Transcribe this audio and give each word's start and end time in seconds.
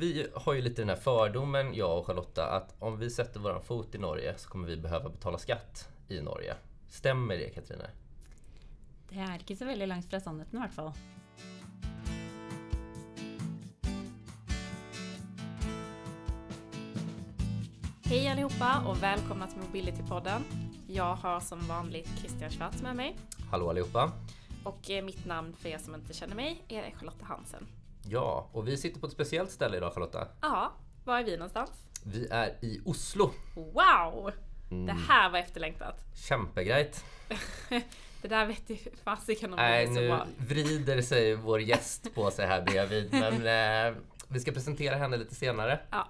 vi 0.00 0.26
har 0.34 0.54
ju 0.54 0.62
lite 0.62 0.82
den 0.82 0.88
här 0.88 0.96
fördomen, 0.96 1.74
jag 1.74 1.98
och 1.98 2.06
Charlotta, 2.06 2.46
att 2.46 2.74
om 2.78 2.98
vi 2.98 3.10
sätter 3.10 3.40
våran 3.40 3.62
fot 3.62 3.94
i 3.94 3.98
Norge 3.98 4.38
så 4.38 4.48
kommer 4.48 4.68
vi 4.68 4.76
behöva 4.76 5.08
betala 5.08 5.38
skatt 5.38 5.88
i 6.08 6.20
Norge. 6.20 6.54
Stämmer 6.88 7.36
det 7.36 7.50
Katrine? 7.50 7.90
Det 9.10 9.18
er 9.18 9.42
ikke 9.42 9.56
så 9.58 9.66
veldig 9.66 9.88
langt 9.90 10.06
fra 10.10 10.20
sannheten, 10.20 10.56
i 10.56 10.62
hvert 10.62 10.74
fall. 10.74 10.92
Hej 18.04 18.28
allihopa 18.28 18.84
och 18.86 19.02
välkomna 19.02 19.46
till 19.46 19.60
Mobility-podden. 19.60 20.42
Jag 20.86 21.14
har 21.14 21.40
som 21.40 21.68
vanligt 21.68 22.08
Christian 22.18 22.50
Schwarz 22.50 22.82
med 22.82 22.96
mig. 22.96 23.16
Hallå 23.50 23.70
allihopa! 23.70 24.12
Och 24.64 24.90
eh, 24.90 25.04
mitt 25.04 25.26
namn 25.26 25.52
för 25.52 25.68
er 25.68 25.78
som 25.78 25.94
inte 25.94 26.14
känner 26.14 26.36
mig 26.36 26.62
är 26.68 26.90
Charlotta 26.90 27.24
Hansen. 27.24 27.66
Ja, 28.02 28.48
och 28.52 28.68
vi 28.68 28.76
sitter 28.76 29.00
på 29.00 29.06
ett 29.06 29.12
speciellt 29.12 29.50
ställe 29.50 29.76
idag 29.76 29.92
Charlotta. 29.94 30.28
Ja, 30.40 30.72
var 31.04 31.18
är 31.18 31.24
vi 31.24 31.36
någonstans? 31.36 31.70
Vi 32.04 32.28
är 32.30 32.64
i 32.64 32.80
Oslo. 32.84 33.30
Wow! 33.54 34.30
Det 34.86 34.96
här 35.08 35.30
var 35.30 35.38
efterlängtat. 35.38 36.04
Kämpegrejt! 36.28 37.04
Det 38.22 38.28
där 38.28 38.46
vet 38.46 38.70
ju 38.70 38.76
fasiken 39.04 39.52
om 39.52 39.56
det 39.56 39.62
Nej, 39.62 39.82
är 39.82 39.86
så 39.86 39.92
nu 39.92 40.08
bra. 40.08 40.26
vrider 40.38 41.02
sig 41.02 41.34
vår 41.34 41.60
gäst 41.60 42.14
på 42.14 42.30
sig 42.30 42.46
här 42.46 42.62
bredvid, 42.62 43.12
men 43.12 43.34
eh, 43.34 43.98
vi 44.28 44.40
ska 44.40 44.52
presentera 44.52 44.96
henne 44.96 45.16
lite 45.16 45.34
senare. 45.34 45.80
Ja. 45.90 46.08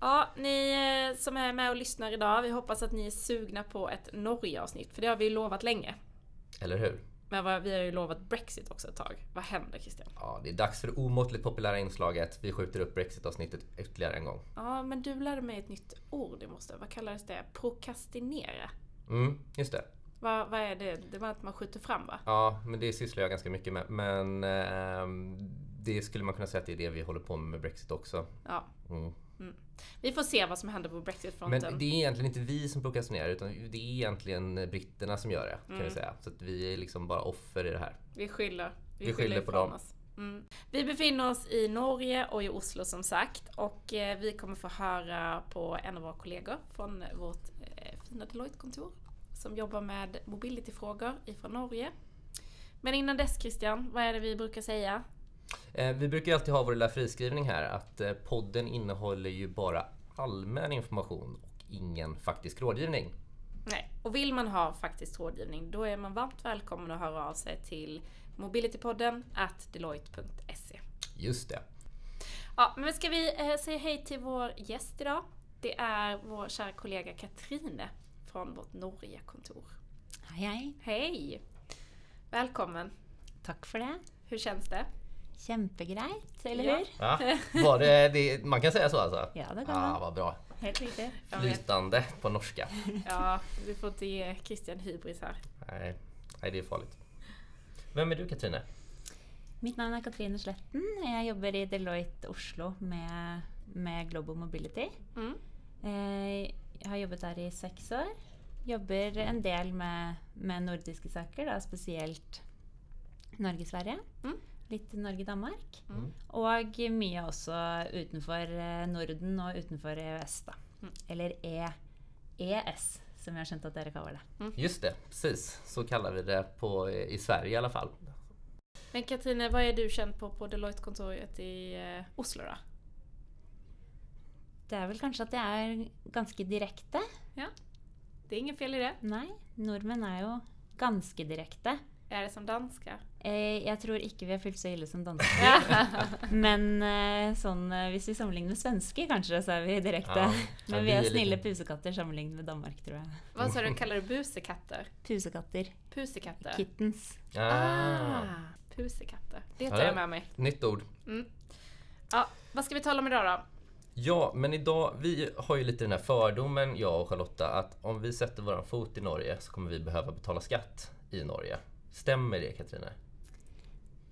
Ja, 0.00 0.28
ni 0.36 0.70
eh, 1.10 1.18
som 1.18 1.36
är 1.36 1.52
med 1.52 1.70
och 1.70 1.76
lyssnar 1.76 2.12
idag, 2.12 2.42
vi 2.42 2.50
hoppas 2.50 2.82
att 2.82 2.92
ni 2.92 3.06
är 3.06 3.10
sugna 3.10 3.62
på 3.62 3.90
ett 3.90 4.08
Norge-avsnitt, 4.12 4.92
för 4.94 5.00
det 5.00 5.06
har 5.06 5.16
vi 5.16 5.24
ju 5.24 5.30
lovat 5.30 5.62
länge. 5.62 5.94
Eller 6.60 6.78
hur? 6.78 7.00
Men 7.28 7.62
vi 7.62 7.72
har 7.72 7.82
ju 7.82 7.92
lovat 7.92 8.20
Brexit 8.20 8.70
också 8.70 8.88
ett 8.88 8.96
tag. 8.96 9.26
Vad 9.34 9.44
händer 9.44 9.78
Christian? 9.78 10.08
Ja, 10.14 10.40
det 10.42 10.48
är 10.48 10.52
dags 10.52 10.80
för 10.80 10.88
det 10.88 10.94
omåttligt 10.94 11.44
populära 11.44 11.78
inslaget. 11.78 12.38
Vi 12.42 12.52
skjuter 12.52 12.80
upp 12.80 12.94
Brexit-avsnittet 12.94 13.60
ytterligare 13.78 14.14
en 14.14 14.24
gång. 14.24 14.40
Ja, 14.54 14.82
men 14.82 15.02
du 15.02 15.14
lärde 15.14 15.42
mig 15.42 15.58
ett 15.58 15.68
nytt 15.68 15.94
ord 16.10 16.42
i 16.42 16.46
morse. 16.46 16.74
Vad 16.80 16.88
kallades 16.88 17.26
det? 17.26 17.44
Prokrastinera. 17.52 18.70
Mm, 19.08 19.38
just 19.56 19.72
det. 19.72 19.84
Vad, 20.20 20.48
vad 20.48 20.60
är 20.60 20.76
det? 20.76 20.96
Det 21.10 21.18
var 21.18 21.28
att 21.28 21.42
man 21.42 21.52
skjuter 21.52 21.80
fram 21.80 22.06
va? 22.06 22.20
Ja, 22.24 22.62
men 22.66 22.80
det 22.80 22.92
sysslar 22.92 23.22
jag 23.22 23.30
ganska 23.30 23.50
mycket 23.50 23.72
med. 23.72 23.90
Men 23.90 24.44
ehm, 24.44 25.36
det 25.80 26.02
skulle 26.02 26.24
man 26.24 26.34
kunna 26.34 26.46
säga 26.46 26.60
att 26.60 26.66
det 26.66 26.72
är 26.72 26.76
det 26.76 26.90
vi 26.90 27.02
håller 27.02 27.20
på 27.20 27.36
med 27.36 27.50
med 27.50 27.60
Brexit 27.60 27.90
också. 27.90 28.26
Ja. 28.44 28.64
Mm. 28.90 29.12
Vi 30.00 30.12
får 30.12 30.22
se 30.22 30.46
vad 30.46 30.58
som 30.58 30.68
händer 30.68 30.90
på 30.90 31.00
Brexit-fronten. 31.00 31.60
Men 31.70 31.78
det 31.78 31.84
är 31.84 31.94
egentligen 31.94 32.26
inte 32.26 32.40
vi 32.40 32.68
som 32.68 32.82
prokrastinerar 32.82 33.28
utan 33.28 33.48
det 33.48 33.78
är 33.78 33.92
egentligen 33.92 34.54
britterna 34.54 35.16
som 35.16 35.30
gör 35.30 35.46
det. 35.46 35.58
Kan 35.66 35.74
Mm. 35.74 35.88
vi 35.88 35.94
säga. 35.94 36.14
Så 36.20 36.30
vi 36.38 36.72
är 36.72 36.76
liksom 36.76 37.06
bara 37.06 37.20
offer 37.20 37.66
i 37.66 37.70
det 37.70 37.78
här. 37.78 37.96
Vi 38.16 38.28
skyller. 38.28 38.72
Vi, 38.98 39.06
Vi 39.06 39.12
skyller 39.12 39.40
på 39.40 39.50
dem. 39.50 39.72
Oss. 39.72 39.94
Mm. 40.16 40.44
Vi 40.70 40.84
befinner 40.84 41.30
oss 41.30 41.46
i 41.50 41.68
Norge 41.68 42.26
och 42.26 42.42
i 42.42 42.48
Oslo 42.48 42.84
som 42.84 43.02
sagt. 43.02 43.42
Och 43.56 43.94
eh, 43.94 44.18
vi 44.18 44.32
kommer 44.32 44.54
få 44.54 44.68
höra 44.68 45.42
på 45.50 45.78
en 45.84 45.96
av 45.96 46.02
våra 46.02 46.12
kollegor 46.14 46.56
från 46.70 47.04
vårt 47.14 47.48
eh, 47.76 48.00
fina 48.08 48.24
Deloitte-kontor. 48.24 48.90
Som 49.42 49.56
jobbar 49.56 49.80
med 49.80 50.18
mobility-frågor 50.24 51.12
ifrån 51.26 51.52
Norge. 51.52 51.90
Men 52.80 52.94
innan 52.94 53.16
dess 53.16 53.40
Christian, 53.40 53.90
vad 53.92 54.02
är 54.02 54.12
det 54.12 54.20
vi 54.20 54.36
brukar 54.36 54.62
säga? 54.62 55.04
Eh, 55.74 55.96
vi 55.96 56.08
brukar 56.08 56.26
ju 56.26 56.34
alltid 56.34 56.54
ha 56.54 56.62
vår 56.62 56.72
lilla 56.72 56.88
friskrivning 56.88 57.44
här 57.44 57.62
att 57.62 58.00
eh, 58.00 58.12
podden 58.12 58.68
innehåller 58.68 59.30
ju 59.30 59.48
bara 59.48 59.86
allmän 60.16 60.72
information 60.72 61.40
och 61.42 61.62
ingen 61.70 62.16
faktisk 62.16 62.60
rådgivning. 62.60 63.14
Nej. 63.64 63.90
Och 64.02 64.14
vill 64.14 64.34
man 64.34 64.48
ha 64.48 64.72
faktiskt 64.72 65.20
rådgivning 65.20 65.70
då 65.70 65.82
är 65.82 65.96
man 65.96 66.14
varmt 66.14 66.44
välkommen 66.44 66.90
att 66.90 67.00
höra 67.00 67.24
av 67.24 67.34
sig 67.34 67.60
till 67.64 68.02
mobilitypodden 68.36 69.24
at 69.34 69.72
deloitte.se. 69.72 70.80
Just 71.16 71.48
det. 71.48 71.62
Ja, 72.56 72.74
men 72.76 72.92
ska 72.92 73.08
vi 73.08 73.28
eh, 73.28 73.56
säga 73.56 73.78
hej 73.78 74.04
till 74.04 74.18
vår 74.18 74.52
gäst 74.56 75.00
idag? 75.00 75.24
Det 75.60 75.78
är 75.78 76.18
vår 76.24 76.48
kära 76.48 76.72
kollega 76.72 77.12
Katrine 77.12 77.88
från 78.26 78.54
vårt 78.54 78.72
Norge-kontor. 78.72 79.64
Hei, 80.22 80.46
hei. 80.46 80.74
Hej! 80.82 81.42
Välkommen! 82.30 82.90
Takk 83.42 83.66
for 83.66 83.78
det. 83.78 83.98
Hur 84.26 84.38
känns 84.38 84.68
det? 84.68 84.84
Kjempegreit, 85.38 86.44
eller 86.44 86.64
Ja. 86.64 86.76
hur? 86.76 86.86
Ja, 86.98 87.38
var 87.64 87.78
det, 87.78 88.08
det, 88.08 88.44
man 88.44 88.60
kan 88.60 88.72
säga 88.72 88.88
så 88.88 88.98
alltså? 88.98 89.28
Ja, 89.34 89.46
det 89.54 89.64
kan 89.64 89.76
ah, 89.76 89.90
man. 89.92 90.00
vad 90.00 90.14
bra. 90.14 90.36
Helt. 90.60 90.98
Jag. 91.30 91.40
Flytande 91.40 92.04
på 92.20 92.28
norska. 92.28 92.68
Ja, 93.06 93.40
vi 93.66 93.74
får 93.74 93.88
inte 93.88 94.06
ge 94.06 94.34
Christian 94.44 94.78
hybris 94.80 95.20
här. 95.20 95.36
Nej, 95.68 95.94
nej, 96.42 96.50
det 96.50 96.58
är 96.58 96.62
farligt. 96.62 96.98
Vem 97.92 98.12
är 98.12 98.16
du 98.16 98.28
Katrine? 98.28 98.62
Mitt 99.60 99.76
navn 99.76 99.94
er 99.94 100.00
Katrine 100.00 100.38
Sletten. 100.38 100.82
Jeg 101.04 101.26
jobber 101.28 101.54
i 101.54 101.64
Deloitte 101.66 102.28
Oslo 102.28 102.72
med, 102.78 103.40
med 103.74 104.10
Global 104.10 104.36
Mobility. 104.36 104.88
Mm. 105.16 105.34
Eh, 105.84 106.50
Jeg 106.80 106.90
har 106.90 106.96
jobbet 106.96 107.20
der 107.20 107.38
i 107.38 107.50
seks 107.50 107.90
år. 107.92 108.06
Jobber 108.66 109.18
en 109.18 109.42
del 109.42 109.72
med, 109.74 110.14
med 110.34 110.62
nordiske 110.62 111.08
saker, 111.10 111.46
da 111.46 111.56
spesielt 111.60 112.42
Norge-Sverige. 113.38 113.96
Mm. 114.24 114.36
Litt 114.68 114.92
Norge-Danmark. 114.92 115.82
Mm. 115.88 116.08
Og 116.36 116.80
mye 116.92 117.24
også 117.24 117.58
utenfor 117.94 118.52
eh, 118.52 118.86
Norden 118.90 119.38
og 119.40 119.56
utenfor 119.56 120.00
EØS, 120.02 120.40
da. 120.48 120.56
Mm. 120.82 120.94
Eller 121.14 121.34
e, 121.42 121.70
ES, 122.38 122.88
som 123.18 123.34
jeg 123.34 123.40
har 123.40 123.48
skjønt 123.48 123.68
at 123.70 123.78
dere 123.78 123.94
kaller 123.94 124.18
det. 124.18 124.52
Just 124.60 124.82
det, 124.84 124.94
precis. 125.08 125.48
Så 125.66 125.86
kallar 125.88 126.14
vi 126.14 126.22
det 126.28 126.42
på, 126.60 126.88
i 126.90 127.18
Sverige 127.18 127.56
i 127.56 127.60
alla 127.60 127.72
fall. 127.72 127.90
Men 128.92 129.02
Katrine, 129.02 129.48
vad 129.48 129.62
är 129.62 129.72
du 129.72 129.88
känd 129.88 130.18
på 130.18 130.30
på 130.30 130.46
Deloitte-kontoret 130.46 131.40
i 131.40 131.74
eh, 131.74 132.04
Oslo 132.16 132.42
då? 132.44 132.56
Det 134.68 134.76
er 134.76 134.88
vel 134.88 135.00
kanskje 135.00 135.24
at 135.24 135.32
jeg 135.32 135.68
er 135.68 136.12
ganske 136.12 136.44
direkte. 136.44 137.00
Det 138.28 138.36
är 138.36 138.40
inget 138.40 138.58
fel 138.58 138.74
i 138.74 138.78
det. 138.78 138.94
Nei, 139.00 139.24
nordmenn 139.56 140.04
er 140.04 140.18
jo 140.20 140.32
ganske 140.76 141.24
direkte. 141.24 141.78
Är 142.10 142.22
det 142.22 142.30
som 142.30 142.46
danska? 142.46 142.98
Eh, 143.20 143.64
jeg 143.66 143.80
tror 143.82 143.98
ikke 143.98 144.26
vi 144.28 144.32
er 144.36 144.38
fullt 144.38 144.58
så 144.60 144.68
ille 144.70 144.86
som 144.86 145.02
dansker. 145.04 145.64
Men 146.44 146.82
eh, 146.86 147.32
sånn, 147.34 147.64
eh, 147.74 147.88
hvis 147.90 148.06
vi 148.08 148.14
sammenligner 148.14 148.52
med 148.54 148.58
svensker, 148.60 149.08
kanskje, 149.10 149.40
så 149.42 149.56
er 149.56 149.64
vi 149.66 149.80
direkte. 149.82 150.20
Ja, 150.28 150.30
Men 150.68 150.84
vi 150.86 150.92
er 150.94 151.02
lite- 151.02 151.10
snille 151.16 151.38
pusekatter 151.42 151.92
sammenlignet 151.96 152.36
med 152.36 152.46
Danmark, 152.46 152.78
tror 152.84 153.00
jeg. 153.00 153.10
Vad 153.34 153.50
sa 153.52 153.62
du, 153.66 153.72
kallar 153.74 154.00
du 154.00 154.06
busekatter? 154.12 154.86
Pusekatter. 155.08 155.72
Pusekatter? 155.94 156.54
Kittens. 156.56 157.18
Ah, 157.36 158.22
pusekatter. 158.76 159.42
Det 159.58 159.64
Ja, 159.64 159.70
tar 159.70 159.78
det- 159.78 159.86
jag 159.86 159.94
med 159.94 160.08
mig. 160.08 160.24
nytt 160.36 160.64
ord. 160.64 160.82
Ja, 162.12 162.26
vad 162.52 162.64
ska 162.64 162.74
vi 162.74 162.80
tala 162.80 162.98
om 163.02 163.06
idag 163.06 163.24
då? 163.24 163.40
Ja, 163.94 164.32
men 164.34 164.54
idag, 164.54 164.94
vi 165.00 165.30
har 165.36 165.56
ju 165.56 165.64
lite 165.64 165.84
den 165.84 165.92
här 165.92 165.98
fördomen, 165.98 166.76
jag 166.76 167.00
och 167.00 167.08
Charlotta, 167.08 167.48
att 167.48 167.78
om 167.82 168.00
vi 168.02 168.12
sätter 168.12 168.42
våran 168.42 168.64
fot 168.64 168.98
i 168.98 169.00
Norge 169.00 169.36
så 169.40 169.52
kommer 169.52 169.70
vi 169.70 169.78
behöva 169.80 170.12
betala 170.12 170.40
skatt 170.40 170.90
i 171.10 171.24
Norge. 171.24 171.56
Stämmer 171.92 172.38
det 172.40 172.52
Katrine? 172.52 172.92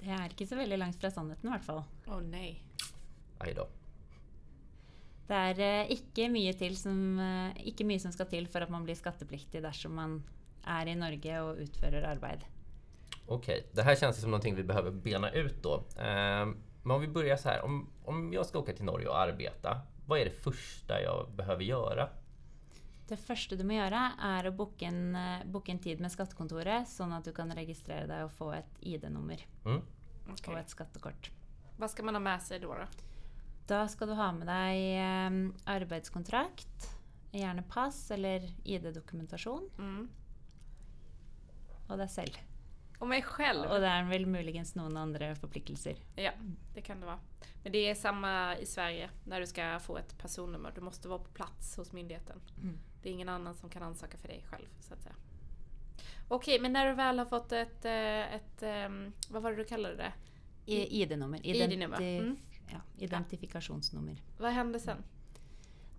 Det 0.07 0.15
er 0.15 0.31
ikke 0.31 0.47
så 0.47 0.55
veldig 0.55 0.77
langt 0.79 1.01
fra 1.03 1.11
sannheten, 1.11 1.49
i 1.49 1.53
hvert 1.57 1.67
fall. 1.67 1.83
Åh 2.07 2.21
nej. 2.23 2.61
Aj 3.43 3.55
då. 3.55 3.67
Det 5.27 5.39
er 5.61 5.91
ikke 5.91 6.29
mye, 6.31 6.53
til 6.55 6.77
som, 6.79 7.19
eh, 7.19 7.57
ikke 7.67 7.85
mye 7.85 7.99
som 7.99 8.13
skal 8.15 8.29
til 8.31 8.47
for 8.47 8.63
at 8.63 8.71
man 8.71 8.85
blir 8.87 8.95
skattepliktig 8.95 9.65
dersom 9.65 9.97
man 9.99 10.21
er 10.63 10.87
i 10.87 10.95
Norge 10.95 11.41
og 11.43 11.59
utfører 11.65 12.07
arbeid. 12.07 12.47
Okej, 13.27 13.67
det 13.73 13.83
här 13.83 13.97
känns 13.97 14.21
som 14.21 14.31
någonting 14.31 14.55
vi 14.55 14.63
behöver 14.63 14.91
bena 14.91 15.31
ut 15.31 15.63
då. 15.63 15.85
Ehm, 15.99 16.57
men 16.83 16.95
om 16.97 17.01
vi 17.01 17.09
börjar 17.09 17.37
så 17.37 17.49
här, 17.49 17.65
om, 17.65 17.91
om 18.05 18.33
jag 18.33 18.47
ska 18.47 18.59
åka 18.59 18.73
till 18.73 18.85
Norge 18.85 19.09
och 19.09 19.19
arbeta, 19.19 19.81
vad 20.07 20.21
är 20.21 20.25
det 20.25 20.31
första 20.31 21.03
jag 21.03 21.31
behöver 21.37 21.65
göra? 21.65 22.09
Det 23.09 23.17
første 23.17 23.57
du 23.57 23.63
må 23.65 23.77
gjøre, 23.77 24.01
er 24.19 24.47
å 24.49 24.51
booke 24.51 24.87
en, 24.87 25.15
eh, 25.15 25.71
en 25.71 25.79
tid 25.79 26.01
med 26.01 26.11
skattekontoret, 26.11 26.89
sånn 26.91 27.13
at 27.13 27.25
du 27.25 27.33
kan 27.33 27.51
registrere 27.55 28.07
deg 28.07 28.25
og 28.25 28.31
få 28.31 28.53
et 28.53 28.81
ID-nummer 28.81 29.47
Mm? 29.65 29.83
Okej. 30.31 30.55
og 30.55 30.61
et 30.61 30.71
skattekort. 30.71 31.31
Vad 31.77 31.91
ska 31.91 32.03
man 32.03 32.15
ha 32.15 32.21
med 32.21 32.43
sig 32.43 32.59
då? 32.61 32.75
då? 32.75 32.87
Da 33.67 33.89
skal 33.89 34.09
du 34.09 34.15
ha 34.15 34.33
med 34.33 34.47
deg 34.47 34.83
eh, 34.97 35.75
arbeidskontrakt, 35.75 36.91
gjerne 37.33 37.63
pass 37.63 38.11
eller 38.11 38.51
ID-dokumentasjon, 38.65 39.71
Mm. 39.79 40.09
og 41.89 41.99
deg 41.99 42.11
selv. 42.11 42.37
Och 42.99 43.09
mig 43.09 43.23
själv? 43.23 43.67
Og 43.71 43.81
det 43.81 43.89
er 43.89 44.07
vel 44.09 44.25
muligens 44.27 44.75
noen 44.75 44.97
andre 44.97 45.35
forpliktelser. 45.37 45.99
Ja, 46.17 46.31
det 46.75 46.81
kan 46.83 47.01
det 47.01 47.07
vara. 47.07 47.19
Men 47.63 47.73
det 47.73 47.79
är 47.91 47.95
samma 47.95 48.57
i 48.59 48.67
Sverige 48.67 49.11
när 49.25 49.41
du 49.41 49.47
ska 49.47 49.79
få 49.81 49.97
ett 49.99 50.19
personnummer. 50.19 50.73
Du 50.75 50.81
måste 50.81 51.09
vara 51.09 51.19
på 51.19 51.31
plats 51.31 51.77
hos 51.77 51.93
myndigheten. 51.93 52.41
Mm. 52.63 52.79
Det 53.03 53.09
är 53.09 53.13
ingen 53.13 53.29
annan 53.29 53.55
som 53.55 53.71
kan 53.71 53.83
ansöka 53.83 54.19
för 54.19 54.29
dig 54.29 54.45
själv 54.51 54.67
så 54.81 54.95
att 54.95 55.03
säga. 55.03 55.15
Okej, 56.29 56.61
men 56.61 56.73
när 56.73 56.87
du 56.87 56.93
väl 56.93 57.19
har 57.19 57.27
fått 57.27 57.53
ett, 57.53 57.85
eh, 57.85 58.35
ett 58.35 58.63
ehm, 58.63 59.13
vad 59.31 59.43
var 59.43 59.51
det 59.51 59.57
du 59.57 59.65
kallade 59.65 59.97
det? 59.97 60.13
ID-nummer. 60.67 61.47
ID-nummer, 61.47 62.01
mm. 62.01 62.37
Ja, 62.73 62.81
identifikasjonsnummer. 62.99 64.23
Vad 64.39 64.53
händer 64.53 64.79
sen? 64.79 65.05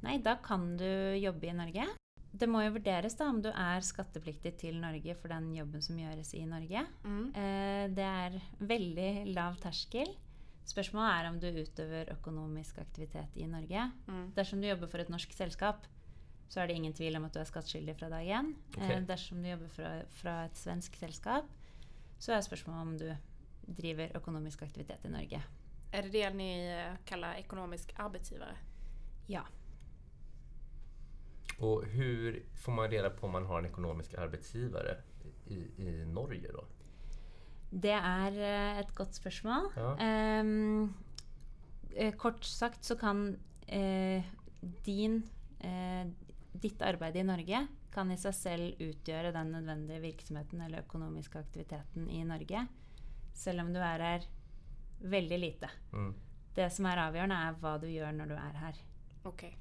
Nei, 0.02 0.18
da 0.18 0.36
kan 0.36 0.78
du 0.78 1.16
jobbe 1.18 1.48
i 1.48 1.54
Norge. 1.54 1.88
Det 2.32 2.48
må 2.48 2.62
jo 2.66 2.74
vurderes 2.76 3.16
da 3.18 3.30
om 3.32 3.40
du 3.42 3.50
er 3.50 3.82
skattepliktig 3.82 4.58
til 4.60 4.76
Norge 4.82 5.16
for 5.16 5.32
den 5.32 5.48
jobben 5.56 5.82
som 5.82 5.98
gjøres 5.98 6.34
i 6.36 6.44
Norge. 6.46 6.86
Mm. 7.04 7.28
Eh, 7.32 7.90
Det 7.96 8.04
er 8.04 8.42
veldig 8.60 9.34
lav 9.34 9.56
terskel. 9.64 10.12
Spørsmålet 10.68 11.14
er 11.16 11.30
om 11.30 11.40
du 11.40 11.48
utøver 11.48 12.12
økonomisk 12.12 12.78
aktivitet 12.84 13.38
i 13.40 13.48
Norge. 13.48 13.92
Mm. 14.08 14.34
Dersom 14.36 14.62
du 14.62 14.68
jobber 14.68 14.88
for 14.92 15.00
et 15.00 15.10
norsk 15.10 15.32
selskap, 15.34 15.88
så 16.50 16.62
er 16.62 16.68
det 16.68 16.78
ingen 16.80 16.94
tvil 16.94 17.18
om 17.20 17.26
at 17.28 17.36
du 17.36 17.42
er 17.42 17.50
skattskyldig 17.50 17.96
fra 18.00 18.10
dag 18.12 18.28
én. 18.40 18.54
Ok. 18.78 18.84
Eh, 18.84 19.02
dersom 19.08 19.44
du 19.44 19.50
jobber 19.50 19.72
fra, 19.74 19.92
fra 20.22 20.36
et 20.46 20.58
svensk 20.58 20.96
selskap, 20.96 21.50
så 22.20 22.34
er 22.34 22.46
spørsmålet 22.46 22.82
om 22.82 22.98
du 22.98 23.74
driver 23.82 24.16
økonomisk 24.18 24.62
aktivitet 24.62 25.06
i 25.06 25.12
Norge. 25.12 25.44
Är 25.92 26.02
det 26.02 26.12
det 26.12 26.34
ni 26.34 26.52
eh, 26.68 26.96
kallar 27.06 27.36
ekonomisk 27.36 27.94
arbetsgivare? 27.96 28.58
Ja. 29.28 29.44
Och 31.60 31.86
hur 31.86 32.44
får 32.56 32.72
man 32.72 32.92
reda 32.92 33.10
på 33.10 33.26
om 33.26 33.32
man 33.32 33.46
har 33.46 33.60
en 33.60 33.66
ekonomisk 33.66 34.14
arbetsgivare 34.14 34.98
i, 35.46 35.58
i 35.78 36.06
Norge 36.06 36.52
då? 36.52 36.66
Det 37.70 37.92
er 37.92 38.32
eh, 38.40 38.80
et 38.80 38.96
godt 38.96 39.16
spørsmål. 39.16 39.72
Ja. 39.76 39.96
Eh, 41.98 42.14
kort 42.18 42.46
sagt 42.46 42.86
så 42.86 42.96
kan 42.96 43.40
eh, 43.68 44.24
din 44.86 45.24
eh, 45.60 46.08
Ditt 46.62 46.82
arbeid 46.82 47.16
i 47.16 47.26
Norge 47.26 47.66
kan 47.94 48.12
i 48.12 48.18
seg 48.18 48.34
selv 48.34 48.82
utgjøre 48.82 49.34
den 49.36 49.52
nødvendige 49.54 50.02
virksomheten 50.02 50.62
eller 50.66 50.86
økonomiske 50.86 51.40
aktiviteten 51.40 52.10
i 52.10 52.24
Norge, 52.26 52.66
selv 53.38 53.62
om 53.66 53.70
du 53.74 53.80
er 53.82 54.04
her 54.06 54.28
veldig 55.02 55.40
lite. 55.40 55.70
Mm. 55.94 56.12
Det 56.58 56.72
som 56.74 56.90
er 56.90 57.04
avgjørende, 57.06 57.38
er 57.38 57.62
hva 57.62 57.78
du 57.82 57.88
gjør 57.92 58.16
når 58.18 58.34
du 58.34 58.38
er 58.40 58.60
her. 58.64 58.84
Okej. 59.30 59.58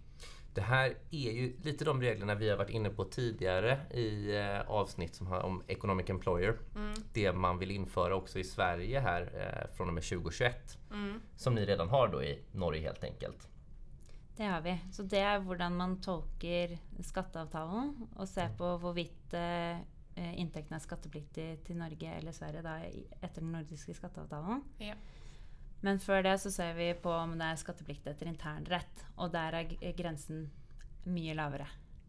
Det 0.56 0.62
här 0.62 0.94
är 1.10 1.30
ju 1.32 1.56
lite 1.62 1.84
de 1.84 2.00
reglerna 2.00 2.34
vi 2.34 2.48
har 2.50 2.56
varit 2.56 2.70
inne 2.70 2.90
på 2.90 3.04
tidigare 3.04 3.78
i 3.90 4.36
eh, 4.36 4.70
avsnitt 4.70 5.14
som 5.14 5.26
har 5.26 5.40
om 5.40 5.62
Economic 5.66 6.10
Employer. 6.10 6.56
Mm. 6.74 6.94
Det 7.12 7.32
man 7.32 7.58
vill 7.58 7.70
införa 7.70 8.14
också 8.14 8.38
i 8.38 8.44
Sverige 8.44 9.00
här 9.00 9.22
eh, 9.22 9.76
från 9.76 9.88
och 9.88 9.94
med 9.94 10.02
2021. 10.02 10.78
Mm. 10.92 11.20
Som 11.36 11.54
ni 11.54 11.64
redan 11.64 11.88
har 11.88 12.08
då 12.08 12.22
i 12.22 12.38
Norge 12.52 12.82
helt 12.82 13.04
enkelt. 13.04 13.48
Det 14.36 14.44
har 14.44 14.60
vi. 14.60 14.74
Så 14.92 15.02
det 15.08 15.18
er 15.24 15.40
hvordan 15.40 15.72
man 15.76 15.94
tolker 16.04 16.74
skatteavtalen 17.02 17.94
og 18.16 18.28
ser 18.28 18.50
på 18.58 18.74
hvorvidt 18.82 19.32
eh, 19.34 19.78
eh, 20.16 20.34
inntekten 20.40 20.76
er 20.76 20.82
skattepliktig 20.84 21.46
til 21.64 21.76
Norge 21.80 22.10
eller 22.18 22.32
Sverige 22.36 22.62
da, 22.62 22.74
etter 23.22 23.40
den 23.40 23.52
nordiske 23.52 23.94
skatteavtalen. 23.96 24.62
Ja. 24.78 24.94
Men 25.80 25.98
før 26.00 26.22
det 26.22 26.34
så 26.40 26.50
ser 26.52 26.74
vi 26.76 26.90
på 27.00 27.10
om 27.12 27.32
det 27.38 27.46
er 27.52 27.56
skattepliktig 27.60 28.10
etter 28.12 28.28
internrett, 28.30 29.04
og 29.16 29.32
der 29.32 29.54
er 29.54 29.68
g- 29.72 29.92
grensen 29.96 30.50
mye 31.06 31.34
lavere. 31.36 31.66